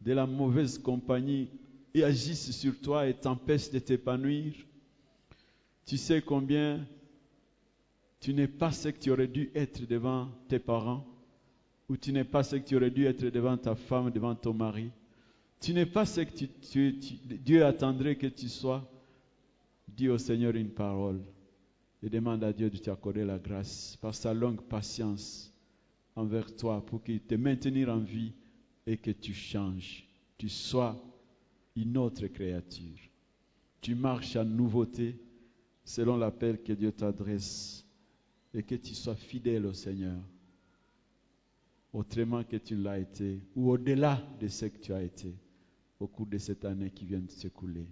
de 0.00 0.12
la 0.12 0.26
mauvaise 0.26 0.78
compagnie 0.78 1.48
et 1.94 2.04
agissent 2.04 2.52
sur 2.52 2.78
toi 2.80 3.06
et 3.06 3.14
t'empêchent 3.14 3.70
de 3.70 3.78
t'épanouir. 3.78 4.54
Tu 5.84 5.96
sais 5.96 6.20
combien 6.20 6.86
tu 8.20 8.34
n'es 8.34 8.48
pas 8.48 8.72
ce 8.72 8.88
que 8.88 8.98
tu 8.98 9.10
aurais 9.10 9.28
dû 9.28 9.50
être 9.54 9.86
devant 9.86 10.28
tes 10.48 10.58
parents, 10.58 11.06
ou 11.88 11.96
tu 11.96 12.12
n'es 12.12 12.24
pas 12.24 12.42
ce 12.42 12.56
que 12.56 12.66
tu 12.66 12.76
aurais 12.76 12.90
dû 12.90 13.04
être 13.04 13.24
devant 13.26 13.56
ta 13.56 13.74
femme, 13.74 14.10
devant 14.10 14.34
ton 14.34 14.52
mari. 14.52 14.90
Tu 15.60 15.72
n'es 15.72 15.86
pas 15.86 16.04
ce 16.04 16.22
que 16.22 16.90
Dieu 17.36 17.64
attendrait 17.64 18.16
que 18.16 18.26
tu 18.26 18.48
sois. 18.48 18.88
Dis 19.88 20.08
au 20.08 20.18
Seigneur 20.18 20.54
une 20.56 20.70
parole 20.70 21.20
et 22.02 22.10
demande 22.10 22.44
à 22.44 22.52
Dieu 22.52 22.68
de 22.68 22.76
t'accorder 22.76 23.24
la 23.24 23.38
grâce 23.38 23.96
par 24.00 24.14
sa 24.14 24.34
longue 24.34 24.60
patience 24.60 25.52
envers 26.14 26.54
toi 26.56 26.84
pour 26.84 27.02
qu'il 27.02 27.20
te 27.20 27.34
maintienne 27.34 27.88
en 27.88 27.98
vie 27.98 28.32
et 28.86 28.96
que 28.96 29.10
tu 29.10 29.34
changes. 29.34 30.04
Tu 30.38 30.48
sois 30.48 31.02
une 31.74 31.96
autre 31.96 32.26
créature. 32.28 32.98
Tu 33.80 33.94
marches 33.94 34.36
en 34.36 34.44
nouveauté 34.44 35.16
selon 35.84 36.16
l'appel 36.16 36.62
que 36.62 36.72
Dieu 36.72 36.92
t'adresse 36.92 37.84
et 38.54 38.62
que 38.62 38.74
tu 38.74 38.94
sois 38.94 39.14
fidèle 39.14 39.66
au 39.66 39.72
Seigneur 39.72 40.18
autrement 41.96 42.44
que 42.44 42.56
tu 42.56 42.76
l'as 42.76 42.98
été 42.98 43.40
ou 43.54 43.70
au-delà 43.70 44.22
de 44.38 44.48
ce 44.48 44.66
que 44.66 44.78
tu 44.78 44.92
as 44.92 45.02
été 45.02 45.34
au 45.98 46.06
cours 46.06 46.26
de 46.26 46.36
cette 46.36 46.64
année 46.66 46.90
qui 46.90 47.06
vient 47.06 47.20
de 47.20 47.30
s'écouler. 47.30 47.86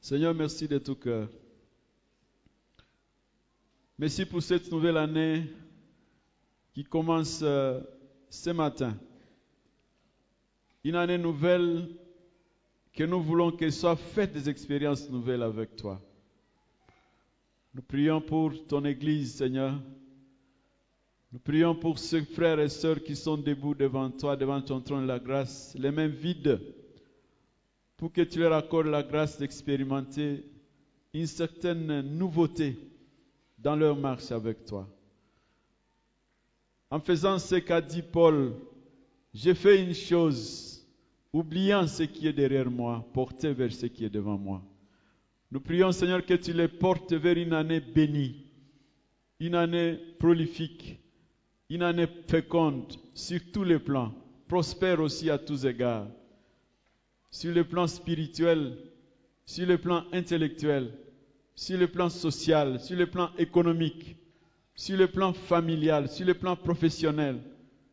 Seigneur, 0.00 0.34
merci 0.34 0.66
de 0.66 0.78
tout 0.78 0.94
cœur. 0.94 1.28
Merci 3.98 4.24
pour 4.24 4.42
cette 4.42 4.72
nouvelle 4.72 4.96
année 4.96 5.44
qui 6.72 6.84
commence 6.84 7.40
euh, 7.42 7.80
ce 8.30 8.48
matin. 8.48 8.96
Une 10.84 10.94
année 10.94 11.18
nouvelle 11.18 11.86
que 12.94 13.04
nous 13.04 13.22
voulons 13.22 13.52
qu'elle 13.52 13.74
soit 13.74 13.94
faite 13.96 14.32
des 14.32 14.48
expériences 14.48 15.10
nouvelles 15.10 15.42
avec 15.42 15.76
toi. 15.76 16.00
Nous 17.74 17.82
prions 17.82 18.22
pour 18.22 18.52
ton 18.66 18.86
Église, 18.86 19.34
Seigneur. 19.34 19.78
Nous 21.30 21.40
prions 21.40 21.74
pour 21.74 21.98
ceux 21.98 22.22
frères 22.22 22.58
et 22.58 22.70
sœurs 22.70 23.02
qui 23.02 23.14
sont 23.14 23.36
debout 23.36 23.74
devant 23.74 24.10
toi, 24.10 24.34
devant 24.34 24.62
ton 24.62 24.80
trône 24.80 25.02
de 25.02 25.08
la 25.08 25.18
grâce, 25.18 25.76
les 25.78 25.90
mains 25.90 26.08
vides 26.08 26.58
pour 28.00 28.10
que 28.10 28.22
tu 28.22 28.38
leur 28.38 28.54
accordes 28.54 28.86
la 28.86 29.02
grâce 29.02 29.38
d'expérimenter 29.38 30.42
une 31.12 31.26
certaine 31.26 32.00
nouveauté 32.00 32.74
dans 33.58 33.76
leur 33.76 33.94
marche 33.94 34.32
avec 34.32 34.64
toi. 34.64 34.88
En 36.90 36.98
faisant 36.98 37.38
ce 37.38 37.56
qu'a 37.56 37.82
dit 37.82 38.00
Paul, 38.00 38.54
j'ai 39.34 39.54
fait 39.54 39.84
une 39.84 39.92
chose, 39.92 40.82
oubliant 41.30 41.86
ce 41.86 42.04
qui 42.04 42.26
est 42.26 42.32
derrière 42.32 42.70
moi, 42.70 43.04
porté 43.12 43.52
vers 43.52 43.70
ce 43.70 43.84
qui 43.84 44.06
est 44.06 44.10
devant 44.10 44.38
moi. 44.38 44.62
Nous 45.50 45.60
prions 45.60 45.92
Seigneur 45.92 46.24
que 46.24 46.32
tu 46.32 46.54
les 46.54 46.68
portes 46.68 47.12
vers 47.12 47.36
une 47.36 47.52
année 47.52 47.80
bénie, 47.80 48.46
une 49.38 49.56
année 49.56 49.98
prolifique, 50.18 50.98
une 51.68 51.82
année 51.82 52.08
féconde 52.26 52.94
sur 53.12 53.40
tous 53.52 53.64
les 53.64 53.78
plans, 53.78 54.14
prospère 54.48 55.00
aussi 55.00 55.28
à 55.28 55.36
tous 55.36 55.66
égards 55.66 56.06
sur 57.30 57.54
le 57.54 57.64
plan 57.64 57.86
spirituel, 57.86 58.76
sur 59.46 59.66
le 59.66 59.78
plan 59.78 60.04
intellectuel, 60.12 60.92
sur 61.54 61.78
le 61.78 61.86
plan 61.88 62.08
social, 62.08 62.80
sur 62.80 62.96
le 62.96 63.06
plan 63.06 63.30
économique, 63.38 64.16
sur 64.74 64.96
le 64.96 65.06
plan 65.06 65.32
familial, 65.32 66.08
sur 66.08 66.26
le 66.26 66.34
plan 66.34 66.56
professionnel, 66.56 67.38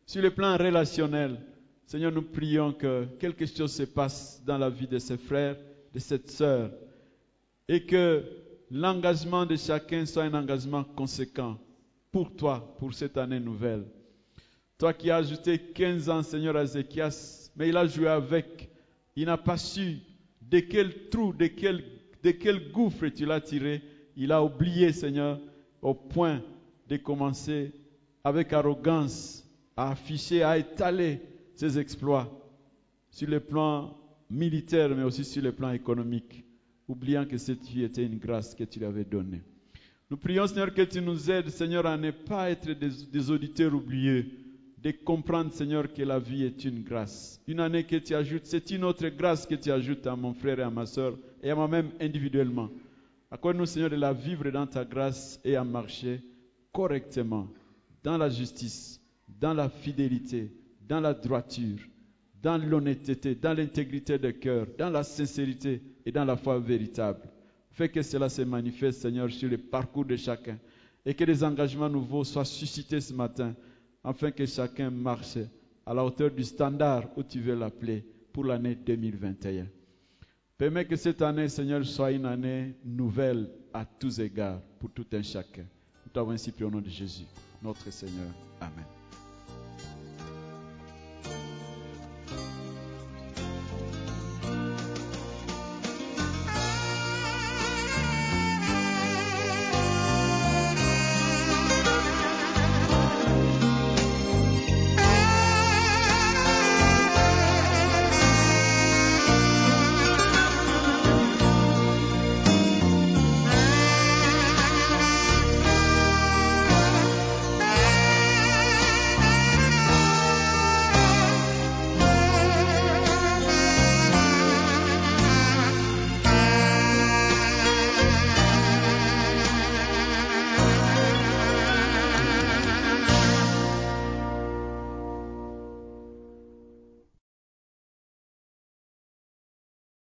sur 0.06 0.22
le 0.22 0.30
plan 0.30 0.56
relationnel. 0.56 1.38
Seigneur, 1.86 2.12
nous 2.12 2.22
prions 2.22 2.72
que 2.72 3.06
quelque 3.18 3.46
chose 3.46 3.72
se 3.72 3.84
passe 3.84 4.42
dans 4.44 4.58
la 4.58 4.68
vie 4.70 4.86
de 4.86 4.98
ces 4.98 5.16
frères, 5.16 5.56
de 5.94 5.98
cette 5.98 6.30
sœur, 6.30 6.70
et 7.68 7.84
que 7.84 8.24
l'engagement 8.70 9.46
de 9.46 9.56
chacun 9.56 10.04
soit 10.04 10.24
un 10.24 10.34
engagement 10.34 10.84
conséquent 10.84 11.58
pour 12.10 12.34
toi, 12.34 12.74
pour 12.78 12.92
cette 12.92 13.16
année 13.16 13.40
nouvelle. 13.40 13.84
Toi 14.78 14.92
qui 14.92 15.10
as 15.10 15.16
ajouté 15.16 15.58
15 15.58 16.08
ans, 16.08 16.22
Seigneur, 16.22 16.56
à 16.56 16.62
Ézéchias, 16.62 17.50
mais 17.56 17.68
il 17.68 17.76
a 17.76 17.86
joué 17.86 18.08
avec 18.08 18.67
il 19.18 19.26
n'a 19.26 19.36
pas 19.36 19.56
su 19.56 19.98
de 20.40 20.60
quel 20.60 21.08
trou, 21.10 21.32
de 21.32 21.48
quel, 21.48 22.70
gouffre 22.70 23.08
tu 23.08 23.26
l'as 23.26 23.40
tiré. 23.40 23.82
Il 24.16 24.30
a 24.30 24.42
oublié, 24.42 24.92
Seigneur, 24.92 25.40
au 25.82 25.92
point 25.92 26.40
de 26.88 26.96
commencer 26.98 27.72
avec 28.22 28.52
arrogance 28.52 29.44
à 29.76 29.90
afficher, 29.90 30.44
à 30.44 30.56
étaler 30.56 31.20
ses 31.54 31.80
exploits 31.80 32.30
sur 33.10 33.28
le 33.28 33.40
plan 33.40 33.96
militaire, 34.30 34.90
mais 34.90 35.02
aussi 35.02 35.24
sur 35.24 35.42
le 35.42 35.50
plan 35.50 35.72
économique, 35.72 36.44
oubliant 36.86 37.26
que 37.26 37.38
cette 37.38 37.64
vie 37.66 37.82
était 37.82 38.06
une 38.06 38.18
grâce 38.18 38.54
que 38.54 38.64
tu 38.64 38.78
lui 38.78 38.86
avais 38.86 39.04
donnée. 39.04 39.42
Nous 40.10 40.16
prions, 40.16 40.46
Seigneur, 40.46 40.72
que 40.72 40.82
tu 40.82 41.02
nous 41.02 41.28
aides, 41.28 41.50
Seigneur, 41.50 41.86
à 41.86 41.96
ne 41.96 42.12
pas 42.12 42.50
être 42.50 42.70
des, 42.70 42.90
des 43.10 43.30
auditeurs 43.32 43.74
oubliés, 43.74 44.26
de 44.82 44.92
comprendre, 44.92 45.52
Seigneur, 45.52 45.92
que 45.92 46.02
la 46.02 46.18
vie 46.18 46.44
est 46.44 46.64
une 46.64 46.82
grâce. 46.82 47.40
Une 47.46 47.60
année 47.60 47.84
que 47.84 47.96
tu 47.96 48.14
ajoutes, 48.14 48.46
c'est 48.46 48.70
une 48.70 48.84
autre 48.84 49.08
grâce 49.08 49.46
que 49.46 49.56
tu 49.56 49.70
ajoutes 49.72 50.06
à 50.06 50.14
mon 50.14 50.32
frère 50.32 50.60
et 50.60 50.62
à 50.62 50.70
ma 50.70 50.86
soeur 50.86 51.16
et 51.42 51.50
à 51.50 51.54
moi-même 51.54 51.90
individuellement. 52.00 52.70
Accorde-nous, 53.30 53.66
Seigneur, 53.66 53.90
de 53.90 53.96
la 53.96 54.12
vivre 54.12 54.50
dans 54.50 54.66
ta 54.66 54.84
grâce 54.84 55.40
et 55.44 55.56
à 55.56 55.64
marcher 55.64 56.22
correctement 56.72 57.48
dans 58.04 58.16
la 58.16 58.28
justice, 58.28 59.00
dans 59.40 59.52
la 59.52 59.68
fidélité, 59.68 60.52
dans 60.88 61.00
la 61.00 61.12
droiture, 61.12 61.80
dans 62.40 62.56
l'honnêteté, 62.56 63.34
dans 63.34 63.54
l'intégrité 63.54 64.16
de 64.16 64.30
cœur, 64.30 64.66
dans 64.78 64.90
la 64.90 65.02
sincérité 65.02 65.82
et 66.06 66.12
dans 66.12 66.24
la 66.24 66.36
foi 66.36 66.58
véritable. 66.60 67.28
Fais 67.72 67.88
que 67.88 68.02
cela 68.02 68.28
se 68.28 68.42
manifeste, 68.42 69.02
Seigneur, 69.02 69.30
sur 69.30 69.48
le 69.48 69.58
parcours 69.58 70.04
de 70.04 70.16
chacun 70.16 70.58
et 71.04 71.14
que 71.14 71.24
des 71.24 71.42
engagements 71.42 71.88
nouveaux 71.88 72.24
soient 72.24 72.44
suscités 72.44 73.00
ce 73.00 73.12
matin 73.12 73.54
afin 74.04 74.30
que 74.30 74.46
chacun 74.46 74.90
marche 74.90 75.38
à 75.84 75.94
la 75.94 76.04
hauteur 76.04 76.30
du 76.30 76.44
standard 76.44 77.04
où 77.16 77.22
tu 77.22 77.40
veux 77.40 77.54
l'appeler 77.54 78.04
pour 78.32 78.44
l'année 78.44 78.74
2021. 78.74 79.66
Permets 80.56 80.86
que 80.86 80.96
cette 80.96 81.22
année, 81.22 81.48
Seigneur, 81.48 81.84
soit 81.84 82.10
une 82.10 82.26
année 82.26 82.74
nouvelle 82.84 83.48
à 83.72 83.84
tous 83.84 84.18
égards, 84.18 84.60
pour 84.80 84.90
tout 84.90 85.06
un 85.12 85.22
chacun. 85.22 85.64
Nous 86.04 86.12
t'avons 86.12 86.32
ainsi 86.32 86.50
prié 86.50 86.66
au 86.66 86.70
nom 86.70 86.80
de 86.80 86.88
Jésus, 86.88 87.26
notre 87.62 87.90
Seigneur. 87.92 88.32
Amen. 88.60 88.97